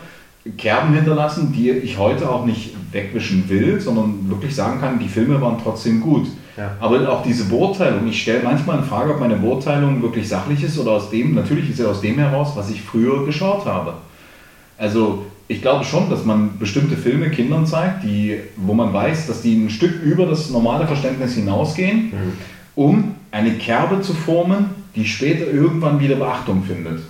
Kerben 0.59 0.93
hinterlassen, 0.93 1.53
die 1.53 1.71
ich 1.71 1.97
heute 1.97 2.29
auch 2.29 2.45
nicht 2.45 2.75
wegwischen 2.93 3.49
will, 3.49 3.81
sondern 3.81 4.29
wirklich 4.29 4.55
sagen 4.55 4.79
kann, 4.79 4.99
die 4.99 5.09
Filme 5.09 5.41
waren 5.41 5.57
trotzdem 5.63 6.03
gut. 6.03 6.27
Ja. 6.57 6.77
Aber 6.81 7.09
auch 7.11 7.23
diese 7.23 7.47
Beurteilung, 7.47 8.07
ich 8.07 8.21
stelle 8.21 8.43
manchmal 8.45 8.79
in 8.79 8.85
Frage, 8.85 9.15
ob 9.15 9.21
meine 9.21 9.37
Beurteilung 9.37 10.03
wirklich 10.03 10.29
sachlich 10.29 10.63
ist 10.63 10.79
oder 10.79 10.93
aus 10.93 11.11
dem, 11.11 11.35
natürlich 11.35 11.71
ist 11.71 11.79
sie 11.79 11.89
aus 11.89 12.03
dem 12.03 12.19
heraus, 12.19 12.53
was 12.55 12.71
ich 12.71 12.83
früher 12.83 13.25
geschaut 13.25 13.65
habe. 13.65 13.95
Also 14.77 15.25
ich 15.47 15.61
glaube 15.61 15.85
schon, 15.85 16.09
dass 16.11 16.25
man 16.25 16.59
bestimmte 16.59 16.97
Filme 16.97 17.31
Kindern 17.31 17.67
zeigt, 17.67 18.05
die, 18.05 18.41
wo 18.57 18.75
man 18.75 18.93
weiß, 18.93 19.27
dass 19.27 19.43
die 19.43 19.55
ein 19.55 19.71
Stück 19.71 20.03
über 20.03 20.27
das 20.27 20.51
normale 20.51 20.87
Verständnis 20.87 21.35
hinausgehen, 21.35 22.13
um 22.75 23.15
eine 23.31 23.53
Kerbe 23.55 24.01
zu 24.01 24.15
formen, 24.15 24.71
die 24.95 25.05
später 25.05 25.51
irgendwann 25.51 26.01
wieder 26.01 26.17
Beachtung 26.17 26.63
findet. 26.63 27.01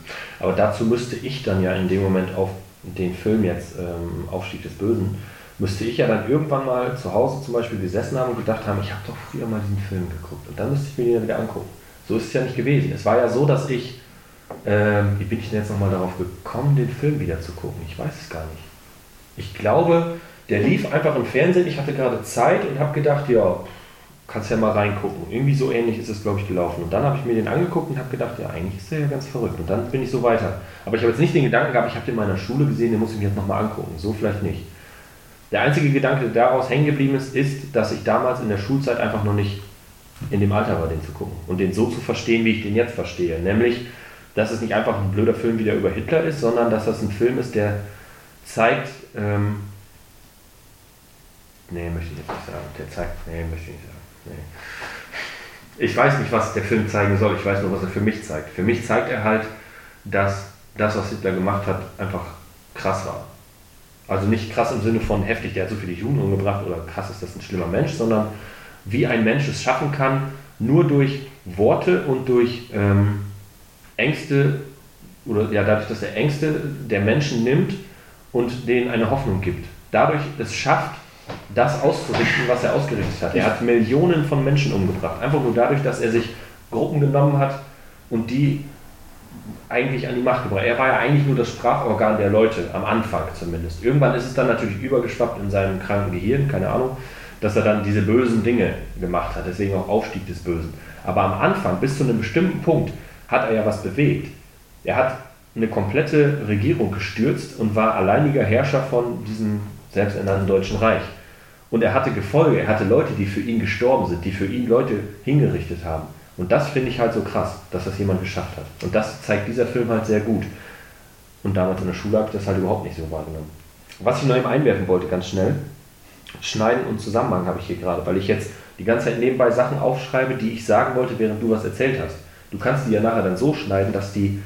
Aber 0.40 0.53
dazu 0.53 0.85
müsste 0.85 1.16
ich 1.16 1.42
dann 1.42 1.62
ja 1.62 1.75
in 1.75 1.88
dem 1.88 2.03
Moment 2.03 2.35
auf 2.37 2.51
den 2.83 3.14
Film 3.14 3.44
jetzt, 3.44 3.75
ähm, 3.79 4.29
Aufstieg 4.31 4.62
des 4.62 4.73
Bösen, 4.73 5.16
müsste 5.59 5.85
ich 5.85 5.99
ja 5.99 6.07
dann 6.07 6.29
irgendwann 6.29 6.66
mal 6.66 6.97
zu 6.99 7.12
Hause 7.12 7.44
zum 7.44 7.55
Beispiel 7.55 7.79
gesessen 7.79 8.18
haben 8.18 8.31
und 8.31 8.38
gedacht 8.38 8.66
haben, 8.66 8.81
ich 8.83 8.90
habe 8.90 9.03
doch 9.07 9.16
früher 9.31 9.47
mal 9.47 9.61
diesen 9.61 9.83
Film 9.88 10.09
geguckt. 10.11 10.49
Und 10.49 10.59
dann 10.59 10.70
müsste 10.70 10.88
ich 10.88 10.99
mir 10.99 11.05
den 11.05 11.14
ja 11.14 11.23
wieder 11.23 11.38
angucken. 11.38 11.68
So 12.09 12.16
ist 12.16 12.27
es 12.27 12.33
ja 12.33 12.42
nicht 12.42 12.57
gewesen. 12.57 12.92
Es 12.94 13.05
war 13.05 13.16
ja 13.16 13.29
so, 13.29 13.47
dass 13.47 13.70
ich, 13.70 14.01
ähm, 14.66 15.16
wie 15.18 15.24
bin 15.24 15.38
ich 15.38 15.50
denn 15.50 15.61
jetzt 15.61 15.70
nochmal 15.70 15.90
darauf 15.90 16.16
gekommen, 16.18 16.76
den 16.76 16.88
Film 16.88 17.20
wieder 17.20 17.40
zu 17.40 17.52
gucken? 17.52 17.80
Ich 17.88 17.98
weiß 17.98 18.12
es 18.22 18.30
gar 18.30 18.44
nicht. 18.46 18.64
Ich 19.37 19.54
glaube, 19.54 20.14
der 20.48 20.61
lief 20.61 20.92
einfach 20.92 21.16
im 21.16 21.24
Fernsehen. 21.24 21.66
Ich 21.66 21.78
hatte 21.78 21.92
gerade 21.92 22.22
Zeit 22.22 22.66
und 22.66 22.78
habe 22.78 22.94
gedacht, 22.94 23.28
ja, 23.28 23.61
kannst 24.26 24.50
ja 24.50 24.57
mal 24.57 24.70
reingucken. 24.70 25.30
Irgendwie 25.30 25.54
so 25.54 25.70
ähnlich 25.70 25.98
ist 25.98 26.09
es, 26.09 26.22
glaube 26.22 26.40
ich, 26.40 26.48
gelaufen. 26.48 26.85
Und 26.85 26.92
dann 26.92 27.02
habe 27.02 27.18
ich 27.18 27.24
mir 27.24 27.35
den 27.35 27.48
angeguckt 27.48 27.90
und 27.90 27.98
habe 27.98 28.11
gedacht, 28.11 28.38
ja, 28.38 28.48
eigentlich 28.48 28.78
ist 28.78 28.90
der 28.90 29.00
ja 29.00 29.07
ganz 29.07 29.26
verrückt. 29.26 29.59
Und 29.59 29.68
dann 29.68 29.90
bin 29.90 30.02
ich 30.02 30.11
so 30.11 30.22
weiter. 30.22 30.61
Aber 30.85 30.96
ich 30.96 31.02
habe 31.02 31.12
jetzt 31.12 31.20
nicht 31.20 31.35
den 31.35 31.44
Gedanken 31.44 31.72
gehabt, 31.72 31.90
ich 31.90 31.94
habe 31.94 32.07
den 32.07 32.14
in 32.14 32.20
meiner 32.20 32.37
Schule 32.37 32.66
gesehen, 32.66 32.92
den 32.92 33.00
muss 33.00 33.12
ich 33.12 33.18
mir 33.18 33.24
jetzt 33.24 33.37
nochmal 33.37 33.64
angucken. 33.64 33.94
So 33.98 34.12
vielleicht 34.12 34.42
nicht. 34.42 34.62
Der 35.52 35.62
einzige 35.62 35.90
Gedanke, 35.90 36.28
der 36.28 36.48
daraus 36.48 36.68
hängen 36.70 36.87
geblieben 36.87 37.14
ist, 37.14 37.35
ist, 37.35 37.74
dass 37.74 37.92
ich 37.92 38.02
damals 38.02 38.40
in 38.40 38.48
der 38.48 38.59
Schulzeit 38.59 38.98
einfach 38.98 39.24
noch 39.24 39.35
nicht 39.35 39.61
in 40.30 40.40
dem 40.40 40.52
Alter 40.52 40.80
war, 40.80 40.88
den 40.88 41.02
zu 41.02 41.12
gucken 41.12 41.35
und 41.46 41.59
den 41.59 41.72
so 41.72 41.87
zu 41.87 42.00
verstehen, 42.00 42.44
wie 42.44 42.52
ich 42.52 42.62
den 42.62 42.74
jetzt 42.74 42.94
verstehe. 42.94 43.38
Nämlich, 43.40 43.87
dass 44.35 44.51
es 44.51 44.61
nicht 44.61 44.75
einfach 44.75 44.99
ein 44.99 45.12
blöder 45.12 45.35
Film 45.35 45.59
wieder 45.59 45.75
über 45.75 45.90
Hitler 45.90 46.25
ist, 46.25 46.40
sondern 46.40 46.70
dass 46.70 46.87
das 46.87 47.03
ein 47.03 47.11
Film 47.11 47.38
ist, 47.38 47.55
der 47.55 47.81
zeigt, 48.44 48.88
ähm, 49.16 49.57
nee, 51.70 51.88
möchte 51.90 52.12
ich 52.12 52.18
jetzt 52.18 52.29
nicht 52.29 52.47
sagen, 52.47 52.64
der 52.79 52.90
zeigt, 52.90 53.27
nee, 53.27 53.44
möchte 53.44 53.70
ich 53.70 53.77
nicht 53.77 53.85
sagen, 53.85 53.97
nee. 54.27 55.85
Ich 55.85 55.97
weiß 55.97 56.18
nicht, 56.18 56.31
was 56.31 56.55
der 56.55 56.62
Film 56.62 56.88
zeigen 56.88 57.18
soll, 57.18 57.37
ich 57.37 57.44
weiß 57.44 57.62
nur, 57.62 57.73
was 57.73 57.83
er 57.83 57.88
für 57.88 58.01
mich 58.01 58.25
zeigt. 58.25 58.51
Für 58.51 58.62
mich 58.62 58.87
zeigt 58.87 59.11
er 59.11 59.25
halt, 59.25 59.44
dass 60.05 60.47
das, 60.77 60.97
was 60.97 61.09
Hitler 61.11 61.33
gemacht 61.33 61.66
hat, 61.66 61.83
einfach 61.99 62.25
krass 62.75 63.07
war. 63.07 63.25
Also 64.07 64.27
nicht 64.27 64.53
krass 64.53 64.73
im 64.73 64.83
Sinne 64.83 65.01
von 65.01 65.23
heftig, 65.23 65.55
der 65.55 65.64
hat 65.64 65.70
so 65.70 65.77
viele 65.77 65.92
Juden 65.92 66.20
umgebracht 66.20 66.64
oder 66.66 66.85
krass 66.92 67.11
ist 67.11 67.23
das 67.23 67.35
ein 67.35 67.40
schlimmer 67.40 67.66
Mensch, 67.66 67.92
sondern 67.92 68.29
wie 68.85 69.07
ein 69.07 69.25
Mensch 69.25 69.49
es 69.49 69.62
schaffen 69.62 69.92
kann, 69.92 70.33
nur 70.59 70.87
durch 70.87 71.27
Worte 71.44 72.03
und 72.03 72.29
durch 72.29 72.70
ähm, 72.73 73.20
Ängste 73.96 74.61
oder 75.26 75.50
ja 75.50 75.64
dadurch, 75.64 75.88
dass 75.88 76.02
er 76.02 76.16
Ängste 76.16 76.52
der 76.88 77.00
Menschen 77.00 77.44
nimmt 77.44 77.74
und 78.33 78.68
denen 78.68 78.90
eine 78.90 79.11
Hoffnung 79.11 79.40
gibt. 79.40 79.66
Dadurch 79.90 80.20
es 80.38 80.54
schafft, 80.54 80.96
das 81.54 81.83
auszurichten, 81.83 82.44
was 82.48 82.64
er 82.64 82.74
ausgerichtet 82.74 83.22
hat. 83.22 83.35
Er 83.35 83.46
hat 83.46 83.62
Millionen 83.62 84.24
von 84.24 84.44
Menschen 84.44 84.72
umgebracht. 84.72 85.22
Einfach 85.22 85.40
nur 85.40 85.54
dadurch, 85.54 85.83
dass 85.83 86.00
er 86.00 86.11
sich 86.11 86.28
Gruppen 86.70 87.00
genommen 87.00 87.38
hat 87.38 87.61
und 88.11 88.30
die 88.30 88.64
eigentlich 89.68 90.07
an 90.07 90.14
die 90.14 90.22
Macht 90.22 90.44
gebracht. 90.44 90.64
Er 90.64 90.78
war 90.78 90.88
ja 90.88 90.98
eigentlich 90.98 91.26
nur 91.26 91.37
das 91.37 91.48
Sprachorgan 91.48 92.18
der 92.18 92.30
Leute, 92.30 92.68
am 92.72 92.85
Anfang 92.85 93.22
zumindest. 93.35 93.83
Irgendwann 93.83 94.14
ist 94.14 94.26
es 94.26 94.35
dann 94.35 94.46
natürlich 94.46 94.80
übergeschwappt 94.83 95.40
in 95.40 95.50
seinem 95.50 95.80
kranken 95.80 96.12
Gehirn, 96.12 96.48
keine 96.48 96.68
Ahnung, 96.68 96.96
dass 97.40 97.57
er 97.57 97.62
dann 97.62 97.83
diese 97.85 98.02
bösen 98.02 98.42
Dinge 98.42 98.74
gemacht 99.00 99.35
hat, 99.37 99.44
deswegen 99.46 99.74
auch 99.74 99.88
Aufstieg 99.88 100.26
des 100.26 100.38
Bösen. 100.38 100.72
Aber 101.04 101.22
am 101.22 101.40
Anfang, 101.40 101.78
bis 101.80 101.98
zu 101.98 102.04
einem 102.04 102.18
bestimmten 102.18 102.61
Punkt, 102.62 102.92
hat 103.29 103.49
er 103.49 103.55
ja 103.55 103.67
was 103.67 103.83
bewegt. 103.83 104.29
Er 104.85 104.97
hat 104.97 105.19
eine 105.57 105.69
komplette 105.69 106.47
Regierung 106.49 106.91
gestürzt 106.91 107.59
und 107.59 107.75
war 107.75 107.95
alleiniger 107.95 108.43
Herrscher 108.45 108.83
von 108.83 109.25
diesem 109.25 109.61
selbsternannten 109.93 110.47
Deutschen 110.47 110.79
Reich. 110.79 111.03
Und 111.71 111.83
er 111.83 111.95
hatte 111.95 112.11
Gefolge, 112.11 112.61
er 112.61 112.69
hatte 112.69 112.85
Leute, 112.85 113.13
die 113.19 113.27
für 113.27 113.41
ihn 113.41 113.61
gestorben 113.61 114.09
sind, 114.09 114.25
die 114.25 114.33
für 114.33 114.47
ihn 114.47 114.69
Leute 114.69 114.95
hingerichtet 115.25 115.85
haben. 115.85 116.05
Und 116.37 116.51
das 116.51 116.69
finde 116.69 116.91
ich 116.91 116.99
halt 116.99 117.15
so 117.15 117.21
krass, 117.21 117.57
dass 117.71 117.85
das 117.85 117.99
jemand 117.99 118.21
geschafft 118.21 118.57
hat. 118.57 118.65
Und 118.83 118.95
das 118.95 119.23
zeigt 119.23 119.49
dieser 119.49 119.67
Film 119.67 119.89
halt 119.89 120.07
sehr 120.07 120.21
gut. 120.21 120.43
Und 121.45 121.57
damals 121.57 121.81
in 121.81 121.87
der 121.87 121.95
Schule 121.95 122.19
habe 122.19 122.29
ich 122.29 122.37
das 122.37 122.47
halt 122.47 122.59
überhaupt 122.59 122.85
nicht 122.85 122.97
so 122.97 123.09
wahrgenommen. 123.11 123.51
Was 124.01 124.23
ich 124.23 124.29
noch 124.29 124.37
eben 124.37 124.47
einwerfen 124.47 124.89
wollte, 124.89 125.07
ganz 125.07 125.29
schnell, 125.29 125.55
Schneiden 126.41 126.85
und 126.87 127.01
Zusammenhang 127.01 127.47
habe 127.47 127.61
ich 127.61 127.67
hier 127.67 127.77
gerade, 127.77 128.05
weil 128.05 128.17
ich 128.17 128.27
jetzt 128.27 128.51
die 128.79 128.85
ganze 128.85 129.07
Zeit 129.07 129.21
nebenbei 129.21 129.51
Sachen 129.51 129.79
aufschreibe, 129.79 130.35
die 130.35 130.51
ich 130.51 130.67
sagen 130.67 130.97
wollte, 130.97 131.17
während 131.19 131.41
du 131.41 131.51
was 131.51 131.65
erzählt 131.65 132.01
hast. 132.03 132.17
Du 132.55 132.61
kannst 132.61 132.87
die 132.87 132.93
ja 132.93 133.01
nachher 133.01 133.25
dann 133.25 133.37
so 133.37 133.53
schneiden, 133.53 133.93
dass 133.93 134.12
die 134.12 134.40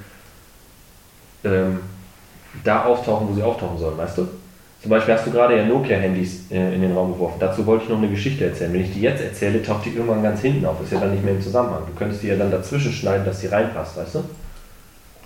ähm, 1.44 1.80
da 2.64 2.86
auftauchen, 2.86 3.28
wo 3.28 3.34
sie 3.34 3.42
auftauchen 3.42 3.76
sollen, 3.76 3.98
weißt 3.98 4.16
du? 4.16 4.28
Zum 4.80 4.90
Beispiel 4.90 5.12
hast 5.12 5.26
du 5.26 5.30
gerade 5.30 5.58
ja 5.58 5.66
Nokia-Handys 5.66 6.50
äh, 6.50 6.74
in 6.74 6.80
den 6.80 6.94
Raum 6.94 7.12
geworfen. 7.12 7.36
Dazu 7.38 7.66
wollte 7.66 7.84
ich 7.84 7.90
noch 7.90 7.98
eine 7.98 8.08
Geschichte 8.08 8.46
erzählen. 8.46 8.72
Wenn 8.72 8.80
ich 8.80 8.94
die 8.94 9.02
jetzt 9.02 9.22
erzähle, 9.22 9.62
taucht 9.62 9.84
die 9.84 9.90
irgendwann 9.90 10.22
ganz 10.22 10.40
hinten 10.40 10.64
auf. 10.64 10.80
Ist 10.82 10.90
ja 10.90 11.00
dann 11.00 11.10
nicht 11.12 11.22
mehr 11.22 11.34
im 11.34 11.42
Zusammenhang. 11.42 11.82
Du 11.86 11.92
könntest 11.98 12.22
die 12.22 12.28
ja 12.28 12.36
dann 12.36 12.50
dazwischen 12.50 12.92
schneiden, 12.92 13.26
dass 13.26 13.40
die 13.40 13.48
reinpasst, 13.48 13.98
weißt 13.98 14.14
du? 14.14 14.24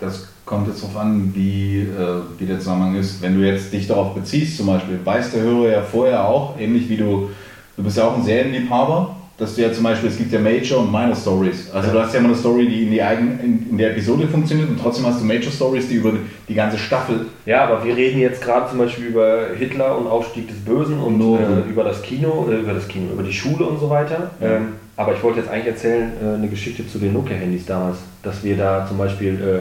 Das 0.01 0.27
kommt 0.43 0.67
jetzt 0.67 0.83
darauf 0.83 0.97
an, 0.97 1.33
wie, 1.33 1.83
äh, 1.83 2.21
wie 2.37 2.45
der 2.45 2.59
Zusammenhang 2.59 2.95
ist. 2.95 3.21
Wenn 3.21 3.39
du 3.39 3.47
jetzt 3.47 3.71
dich 3.71 3.87
darauf 3.87 4.13
beziehst, 4.13 4.57
zum 4.57 4.67
Beispiel, 4.67 4.99
weiß 5.01 5.31
der 5.31 5.43
Hörer 5.43 5.69
ja 5.69 5.81
vorher 5.83 6.27
auch, 6.27 6.59
ähnlich 6.59 6.89
wie 6.89 6.97
du, 6.97 7.29
du 7.77 7.83
bist 7.83 7.95
ja 7.95 8.09
auch 8.09 8.17
ein 8.17 8.23
Serienliebhaber, 8.23 9.15
dass 9.43 9.55
du 9.55 9.61
ja 9.61 9.71
zum 9.73 9.83
Beispiel, 9.83 10.09
es 10.09 10.17
gibt 10.17 10.31
ja 10.31 10.39
Major 10.39 10.79
und 10.79 10.91
Minor 10.91 11.15
Stories. 11.15 11.69
Also 11.73 11.87
Ja. 11.87 11.93
du 11.93 11.99
hast 12.01 12.13
ja 12.13 12.19
immer 12.19 12.29
eine 12.29 12.37
Story, 12.37 12.67
die 12.67 12.83
in, 12.83 12.91
die 12.91 13.01
eigen, 13.01 13.39
in, 13.43 13.69
in 13.71 13.77
der 13.77 13.91
Episode 13.91 14.27
funktioniert 14.27 14.69
und 14.69 14.79
trotzdem 14.81 15.05
hast 15.05 15.19
du 15.21 15.25
Major 15.25 15.51
Stories, 15.51 15.87
die 15.89 15.95
über 15.95 16.13
die 16.47 16.53
ganze 16.53 16.77
Staffel 16.77 17.25
Ja, 17.45 17.65
aber 17.65 17.83
wir 17.83 17.95
reden 17.95 18.19
jetzt 18.19 18.41
gerade 18.41 18.69
zum 18.69 18.79
Beispiel 18.79 19.05
über 19.07 19.47
Hitler 19.57 19.97
und 19.97 20.07
Aufstieg 20.07 20.47
des 20.47 20.57
Bösen 20.57 20.97
und 20.99 21.17
Nur- 21.17 21.39
äh, 21.39 21.69
über 21.69 21.83
das 21.83 22.01
Kino, 22.01 22.47
äh, 22.49 22.55
über 22.61 22.73
das 22.73 22.87
Kino, 22.87 23.11
über 23.13 23.23
die 23.23 23.33
Schule 23.33 23.65
und 23.65 23.79
so 23.79 23.89
weiter. 23.89 24.31
Ja. 24.41 24.47
Ähm, 24.57 24.67
aber 24.95 25.13
ich 25.13 25.21
wollte 25.23 25.39
jetzt 25.39 25.49
eigentlich 25.49 25.67
erzählen, 25.67 26.11
äh, 26.23 26.35
eine 26.35 26.47
Geschichte 26.47 26.87
zu 26.87 26.99
den 26.99 27.13
Nokia-Handys 27.13 27.65
damals, 27.65 27.97
dass 28.21 28.43
wir 28.43 28.55
da 28.55 28.85
zum 28.87 28.97
Beispiel 28.97 29.33
äh, 29.33 29.59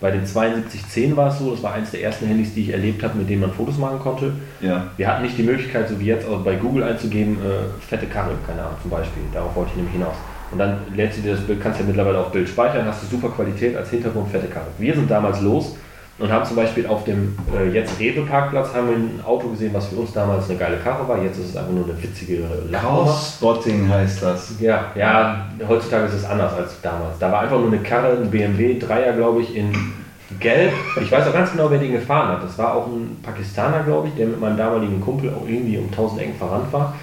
bei 0.00 0.10
den 0.10 0.26
7210 0.26 1.16
war 1.16 1.30
es 1.30 1.38
so, 1.38 1.50
das 1.50 1.62
war 1.62 1.72
eines 1.74 1.90
der 1.90 2.02
ersten 2.02 2.26
Handys, 2.26 2.52
die 2.54 2.62
ich 2.62 2.68
erlebt 2.70 3.02
habe, 3.02 3.16
mit 3.16 3.30
denen 3.30 3.40
man 3.40 3.52
Fotos 3.52 3.78
machen 3.78 3.98
konnte. 3.98 4.32
Ja. 4.60 4.88
Wir 4.96 5.08
hatten 5.08 5.22
nicht 5.22 5.38
die 5.38 5.42
Möglichkeit, 5.42 5.88
so 5.88 5.98
wie 5.98 6.06
jetzt 6.06 6.28
auch 6.28 6.40
bei 6.40 6.56
Google 6.56 6.82
einzugeben, 6.82 7.38
äh, 7.38 7.82
fette 7.82 8.06
Karre, 8.06 8.32
keine 8.46 8.60
Ahnung, 8.60 8.76
zum 8.82 8.90
Beispiel. 8.90 9.22
Darauf 9.32 9.56
wollte 9.56 9.70
ich 9.70 9.76
nämlich 9.76 9.94
hinaus. 9.94 10.16
Und 10.52 10.58
dann 10.58 10.78
lädst 10.94 11.18
du 11.18 11.22
dir 11.22 11.32
das 11.32 11.40
Bild, 11.40 11.60
kannst 11.60 11.80
ja 11.80 11.86
mittlerweile 11.86 12.18
auf 12.18 12.30
Bild 12.30 12.48
speichern, 12.48 12.86
hast 12.86 13.02
du 13.02 13.06
super 13.06 13.30
Qualität 13.30 13.76
als 13.76 13.90
Hintergrund, 13.90 14.30
fette 14.30 14.46
Karre. 14.46 14.66
Wir 14.78 14.94
sind 14.94 15.10
damals 15.10 15.40
los 15.40 15.74
und 16.18 16.32
haben 16.32 16.44
zum 16.46 16.56
Beispiel 16.56 16.86
auf 16.86 17.04
dem 17.04 17.36
äh, 17.54 17.68
jetzt 17.70 18.00
Rewe-Parkplatz 18.00 18.72
haben 18.74 18.88
wir 18.88 18.96
ein 18.96 19.20
Auto 19.24 19.48
gesehen, 19.48 19.74
was 19.74 19.88
für 19.88 19.96
uns 19.96 20.12
damals 20.12 20.48
eine 20.48 20.58
geile 20.58 20.78
Karre 20.78 21.06
war. 21.06 21.22
Jetzt 21.22 21.38
ist 21.38 21.50
es 21.50 21.56
einfach 21.56 21.72
nur 21.72 21.84
eine 21.84 22.02
witzige 22.02 22.44
Lachnummer. 22.70 23.04
Cross-Spotting 23.04 23.88
heißt 23.88 24.22
das. 24.22 24.54
Ja, 24.58 24.92
ja, 24.94 25.46
heutzutage 25.68 26.06
ist 26.06 26.14
es 26.14 26.24
anders 26.24 26.54
als 26.54 26.80
damals. 26.80 27.18
Da 27.18 27.30
war 27.30 27.40
einfach 27.40 27.58
nur 27.58 27.68
eine 27.68 27.80
Karre, 27.80 28.16
ein 28.16 28.30
BMW, 28.30 28.78
Dreier, 28.78 29.12
glaube 29.12 29.42
ich, 29.42 29.54
in 29.54 29.72
Gelb. 30.40 30.72
Ich 31.02 31.12
weiß 31.12 31.28
auch 31.28 31.34
ganz 31.34 31.52
genau, 31.52 31.70
wer 31.70 31.78
den 31.78 31.92
gefahren 31.92 32.28
hat. 32.28 32.42
Das 32.42 32.56
war 32.56 32.74
auch 32.74 32.86
ein 32.86 33.18
Pakistaner, 33.22 33.82
glaube 33.82 34.08
ich, 34.08 34.14
der 34.14 34.26
mit 34.26 34.40
meinem 34.40 34.56
damaligen 34.56 35.00
Kumpel 35.00 35.30
auch 35.30 35.46
irgendwie 35.46 35.76
um 35.76 35.86
1000 35.86 36.22
Ecken 36.22 36.36
verrannt 36.36 36.72
war. 36.72 36.94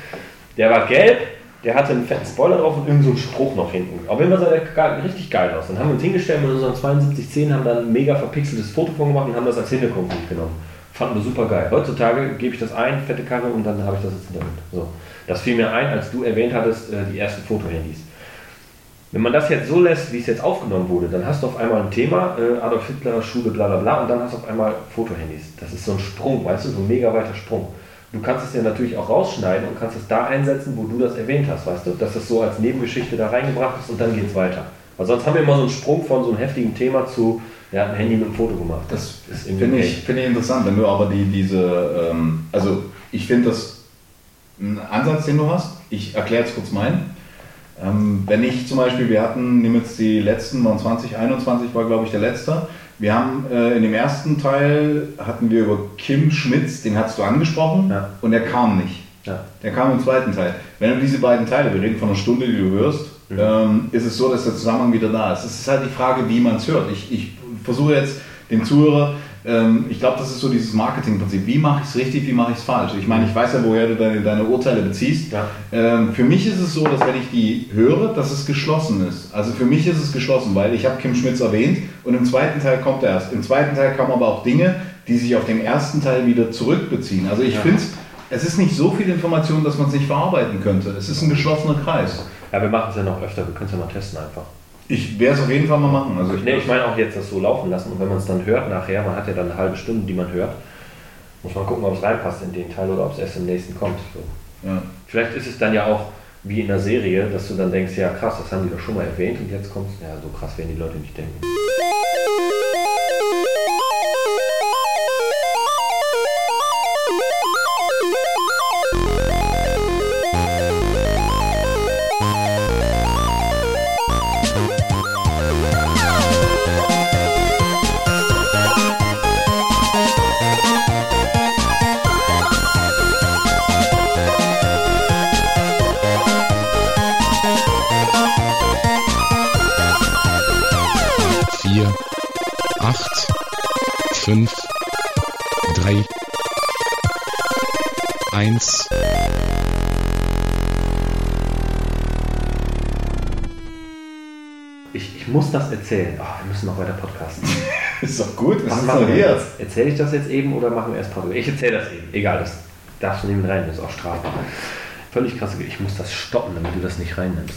Der 0.58 0.72
war 0.72 0.88
gelb, 0.88 1.20
der 1.64 1.76
hatte 1.76 1.92
einen 1.92 2.06
fetten 2.06 2.26
Spoiler 2.26 2.58
drauf 2.58 2.76
und 2.76 2.88
irgendeinen 2.88 3.04
so 3.04 3.10
einen 3.12 3.20
Spruch 3.20 3.56
noch 3.56 3.72
hinten. 3.72 4.08
Auf 4.08 4.20
jeden 4.20 4.32
Fall 4.32 4.42
sah 4.42 4.50
der 4.50 5.04
richtig 5.04 5.30
geil 5.30 5.54
aus. 5.54 5.68
Dann 5.68 5.80
haben 5.80 5.90
wir 5.90 5.94
uns 5.94 6.04
hingestellt 6.04 6.42
mit 6.42 6.52
unseren 6.52 6.76
7210, 6.76 7.54
haben 7.54 7.64
dann 7.64 7.78
ein 7.78 7.94
mega 7.94 8.16
verpixeltes 8.16 8.72
Foto 8.72 8.92
von 8.92 9.08
gemacht 9.08 9.30
und 9.30 9.36
haben 9.36 9.46
das 9.46 9.58
als 9.58 9.70
Hintergrund 9.70 10.12
genommen. 10.28 10.56
Fanden 10.92 11.16
wir 11.16 11.24
super 11.24 11.48
geil. 11.48 11.68
Heutzutage 11.72 12.36
gebe 12.38 12.54
ich 12.54 12.60
das 12.60 12.74
ein, 12.74 13.02
fette 13.02 13.24
Karre, 13.24 13.48
und 13.48 13.64
dann 13.64 13.82
habe 13.84 13.96
ich 13.98 14.04
das 14.04 14.14
jetzt 14.14 14.28
in 14.30 14.34
der. 14.36 14.44
So. 14.72 14.88
Das 15.26 15.42
fiel 15.42 15.56
mir 15.56 15.72
ein, 15.72 15.88
als 15.88 16.12
du 16.12 16.24
erwähnt 16.24 16.54
hattest, 16.54 16.92
äh, 16.92 16.98
die 17.12 17.18
ersten 17.18 17.42
Fotohandys. 17.44 18.00
Wenn 19.12 19.22
man 19.22 19.32
das 19.32 19.48
jetzt 19.50 19.70
so 19.70 19.80
lässt, 19.80 20.12
wie 20.12 20.20
es 20.20 20.26
jetzt 20.26 20.44
aufgenommen 20.44 20.90
wurde, 20.90 21.08
dann 21.08 21.26
hast 21.26 21.42
du 21.42 21.48
auf 21.48 21.58
einmal 21.58 21.82
ein 21.82 21.92
Thema, 21.92 22.36
äh, 22.38 22.60
Adolf 22.60 22.88
Hitler, 22.88 23.22
Schule, 23.22 23.52
bla 23.52 23.68
bla 23.68 23.78
bla, 23.78 24.02
und 24.02 24.10
dann 24.10 24.20
hast 24.20 24.34
du 24.34 24.38
auf 24.38 24.50
einmal 24.50 24.74
Fotohandys. 24.94 25.56
Das 25.60 25.72
ist 25.72 25.86
so 25.86 25.94
ein 25.94 26.00
Sprung, 26.00 26.44
weißt 26.44 26.66
du, 26.66 26.70
so 26.70 26.80
ein 26.80 26.88
mega 26.88 27.14
weiter 27.14 27.34
Sprung. 27.34 27.68
Du 28.14 28.22
kannst 28.22 28.46
es 28.46 28.54
ja 28.54 28.62
natürlich 28.62 28.96
auch 28.96 29.10
rausschneiden 29.10 29.68
und 29.68 29.80
kannst 29.80 29.98
es 29.98 30.08
da 30.08 30.26
einsetzen, 30.26 30.74
wo 30.78 30.84
du 30.84 31.00
das 31.00 31.18
erwähnt 31.18 31.48
hast, 31.50 31.66
weißt 31.66 31.88
du, 31.88 31.92
dass 31.92 32.14
das 32.14 32.28
so 32.28 32.42
als 32.42 32.60
Nebengeschichte 32.60 33.18
da 33.18 33.28
reingebracht 33.28 33.80
ist 33.82 33.90
und 33.90 34.00
dann 34.00 34.16
geht 34.16 34.28
es 34.28 34.36
weiter. 34.36 34.66
Weil 34.98 35.08
sonst 35.08 35.26
haben 35.26 35.34
wir 35.34 35.42
immer 35.42 35.56
so 35.56 35.62
einen 35.62 35.72
Sprung 35.72 36.06
von 36.06 36.24
so 36.24 36.30
einem 36.30 36.38
heftigen 36.38 36.76
Thema 36.76 37.08
zu, 37.08 37.42
hat 37.80 37.90
ein 37.90 37.96
Handy 37.96 38.16
mit 38.16 38.26
einem 38.26 38.36
Foto 38.36 38.56
gemacht. 38.56 38.84
Das 38.90 39.16
ist 39.32 39.48
irgendwie 39.48 39.66
finde 39.66 39.80
ich, 39.80 39.98
finde 39.98 40.22
ich 40.22 40.28
interessant, 40.28 40.66
wenn 40.68 40.76
du 40.76 40.86
aber 40.86 41.08
die, 41.08 41.26
diese, 41.26 42.12
ähm, 42.12 42.46
also 42.52 42.84
ich 43.12 43.26
finde 43.26 43.50
das 43.50 43.80
ein 44.60 44.80
Ansatz, 44.92 45.26
den 45.26 45.38
du 45.38 45.50
hast. 45.50 45.78
Ich 45.90 46.16
erkläre 46.16 46.44
jetzt 46.44 46.56
kurz 46.56 46.72
meinen. 46.72 47.16
Ähm, 47.84 48.24
wenn 48.28 48.44
ich 48.44 48.68
zum 48.68 48.78
Beispiel, 48.78 49.10
wir 49.10 49.22
hatten, 49.22 49.62
nehmen 49.62 49.76
jetzt 49.76 49.98
die 49.98 50.20
letzten, 50.20 50.64
waren 50.64 50.78
2021 50.78 51.74
war 51.74 51.86
glaube 51.86 52.06
ich 52.06 52.12
der 52.12 52.20
letzte. 52.20 52.68
Wir 53.00 53.14
haben 53.14 53.46
äh, 53.52 53.76
in 53.76 53.84
dem 53.84 53.94
ersten 53.94 54.40
Teil 54.42 55.08
hatten 55.18 55.50
wir 55.50 55.62
über 55.62 55.78
Kim 55.98 56.32
Schmitz, 56.32 56.82
den 56.84 56.98
hast 56.98 57.18
du 57.18 57.24
angesprochen 57.24 57.90
Ja. 57.90 58.10
und 58.22 58.32
der 58.32 58.46
kam 58.46 58.78
nicht. 58.78 59.02
Ja. 59.26 59.40
Der 59.62 59.72
kam 59.72 59.92
im 59.94 60.00
zweiten 60.04 60.32
Teil. 60.34 60.54
Wenn 60.80 60.92
du 60.92 61.00
diese 61.02 61.20
beiden 61.20 61.46
Teile, 61.48 61.74
wir 61.74 61.82
reden 61.82 61.98
von 61.98 62.10
einer 62.10 62.18
Stunde, 62.18 62.46
die 62.46 62.58
du 62.58 62.70
hörst, 62.72 63.06
Mhm. 63.30 63.38
ähm, 63.40 63.86
ist 63.94 64.06
es 64.06 64.18
so, 64.18 64.30
dass 64.32 64.44
der 64.44 64.54
Zusammenhang 64.54 64.92
wieder 64.94 65.10
da 65.10 65.34
ist. 65.34 65.46
Es 65.46 65.60
ist 65.62 65.68
halt 65.68 65.84
die 65.86 65.90
Frage, 65.90 66.28
wie 66.28 66.40
man 66.42 66.58
es 66.58 66.68
hört. 66.68 66.92
Ich, 66.92 67.12
ich 67.12 67.32
versuche 67.64 67.94
jetzt 67.96 68.18
den 68.52 68.64
Zuhörer, 68.66 69.16
ich 69.90 70.00
glaube, 70.00 70.18
das 70.20 70.30
ist 70.32 70.40
so 70.40 70.48
dieses 70.48 70.74
Marketingprinzip. 70.74 71.46
Wie 71.46 71.58
mache 71.58 71.82
ich 71.84 71.90
es 71.90 71.96
richtig, 71.98 72.26
wie 72.26 72.32
mache 72.32 72.54
ich 72.54 72.58
es 72.60 72.64
falsch? 72.64 72.94
Ich 72.98 73.08
meine, 73.08 73.26
ich 73.28 73.36
weiß 73.36 73.54
ja, 73.54 73.60
woher 73.64 73.88
du 73.88 73.96
deine, 73.96 74.22
deine 74.22 74.44
Urteile 74.44 74.82
beziehst. 74.82 75.34
Ja. 75.34 75.48
Ähm, 75.72 76.14
für 76.14 76.24
mich 76.24 76.48
ist 76.48 76.60
es 76.60 76.74
so, 76.74 76.86
dass 76.86 77.02
wenn 77.02 77.16
ich 77.18 77.30
die 77.30 77.68
höre, 77.74 78.14
dass 78.14 78.32
es 78.32 78.46
geschlossen 78.46 79.06
ist. 79.08 79.34
Also 79.34 79.52
für 79.52 79.66
mich 79.66 79.86
ist 79.86 79.98
es 80.02 80.14
geschlossen, 80.14 80.56
weil 80.56 80.74
ich 80.74 80.86
habe 80.86 80.96
Kim 81.02 81.14
Schmitz 81.14 81.42
erwähnt 81.42 81.80
und 82.06 82.14
im 82.14 82.24
zweiten 82.26 82.62
Teil 82.62 82.80
kommt 82.80 83.04
er 83.04 83.10
erst. 83.12 83.34
Im 83.34 83.44
zweiten 83.44 83.76
Teil 83.76 83.94
kamen 83.96 84.14
aber 84.14 84.28
auch 84.30 84.44
Dinge, 84.44 84.76
die 85.08 85.18
sich 85.18 85.36
auf 85.36 85.44
den 85.46 85.60
ersten 85.62 86.02
Teil 86.02 86.26
wieder 86.26 86.50
zurückbeziehen. 86.52 87.28
Also 87.30 87.44
ich 87.44 87.56
Ja. 87.56 87.60
finde, 87.62 87.82
es 88.30 88.44
ist 88.46 88.58
nicht 88.58 88.76
so 88.76 88.92
viel 88.92 89.10
Information, 89.10 89.62
dass 89.64 89.78
man 89.78 89.88
es 89.88 89.94
nicht 89.94 90.06
verarbeiten 90.08 90.62
könnte. 90.62 90.90
Es 90.98 91.10
ist 91.10 91.22
ein 91.22 91.30
geschlossener 91.30 91.76
Kreis. 91.84 92.24
Ja, 92.52 92.62
wir 92.62 92.70
machen 92.70 92.92
es 92.92 92.96
ja 92.96 93.04
noch 93.04 93.22
öfter, 93.22 93.46
wir 93.46 93.54
können 93.54 93.66
es 93.66 93.72
ja 93.74 93.78
mal 93.78 93.92
testen 93.92 94.20
einfach. 94.20 94.44
Ich 94.88 95.18
werde 95.20 95.38
es 95.38 95.44
auf 95.44 95.50
jeden 95.50 95.68
Fall 95.68 95.80
mal 95.80 95.92
machen. 95.92 96.18
Also 96.18 96.36
ich, 96.36 96.44
Nee, 96.44 96.58
ich 96.58 96.68
meine 96.68 96.86
auch 96.86 96.98
jetzt 96.98 97.18
das 97.18 97.30
so 97.30 97.40
laufen 97.40 97.70
lassen 97.70 97.92
und 97.92 98.00
wenn 98.00 98.10
man 98.10 98.18
es 98.18 98.26
dann 98.26 98.46
hört 98.46 98.70
nachher, 98.70 99.04
man 99.04 99.16
hat 99.16 99.28
ja 99.28 99.34
dann 99.34 99.50
eine 99.50 99.58
halbe 99.58 99.78
Stunde, 99.78 100.06
die 100.06 100.14
man 100.14 100.32
hört, 100.32 100.56
muss 101.42 101.56
man 101.56 101.66
gucken, 101.66 101.84
ob 101.86 101.96
es 101.96 102.04
reinpasst 102.04 102.44
in 102.44 102.54
den 102.54 102.74
Teil 102.74 102.90
oder 102.90 103.06
ob 103.06 103.14
es 103.14 103.20
erst 103.20 103.38
im 103.38 103.46
nächsten 103.46 103.76
kommt. 103.76 104.00
So. 104.14 104.68
ja. 104.68 104.82
Vielleicht 105.08 105.36
ist 105.36 105.48
es 105.48 105.58
dann 105.58 105.74
ja 105.74 105.86
auch 105.86 106.08
wie 106.44 106.60
in 106.62 106.68
der 106.68 106.80
Serie, 106.80 107.30
dass 107.30 107.48
du 107.48 107.56
dann 107.56 107.72
denkst, 107.72 107.98
ja 107.98 108.10
krass, 108.10 108.36
das 108.42 108.52
haben 108.52 108.68
die 108.68 108.74
doch 108.74 108.80
schon 108.80 108.96
mal 108.96 109.06
erwähnt 109.06 109.40
und 109.40 109.50
jetzt 109.50 109.72
kommt 109.74 109.90
Ja, 110.02 110.16
so 110.22 110.28
krass 110.38 110.58
werden 110.58 110.72
die 110.74 110.80
Leute 110.80 110.98
nicht 110.98 111.18
denken. 111.18 111.42
Das 155.54 155.72
erzählen. 155.72 156.20
Ach, 156.22 156.40
wir 156.44 156.52
müssen 156.52 156.66
noch 156.66 156.78
weiter 156.78 156.94
podcasten. 156.94 157.48
Ist 158.02 158.20
doch 158.20 158.36
gut, 158.36 158.70
was 158.70 158.82
machen 158.84 159.08
wir 159.08 159.16
jetzt? 159.16 159.60
Erzähle 159.60 159.90
ich 159.90 159.98
das 159.98 160.12
jetzt 160.12 160.30
eben 160.30 160.54
oder 160.54 160.70
machen 160.70 160.94
wir 160.94 161.00
erst 161.00 161.14
Pause? 161.14 161.34
Ich 161.34 161.48
erzähle 161.48 161.80
das 161.80 161.92
eben. 161.92 162.08
Egal, 162.12 162.40
das 162.40 162.58
darfst 163.00 163.24
du 163.24 163.28
nicht 163.28 163.42
mit 163.42 163.50
rein, 163.50 163.66
das 163.68 163.78
ist 163.78 163.84
auch 163.84 163.92
strafbar. 163.92 164.34
Völlig 165.12 165.38
krass. 165.38 165.52
Ich 165.60 165.80
muss 165.80 165.96
das 165.96 166.12
stoppen, 166.12 166.56
damit 166.56 166.76
du 166.76 166.80
das 166.80 166.98
nicht 166.98 167.18
reinnimmst. 167.18 167.52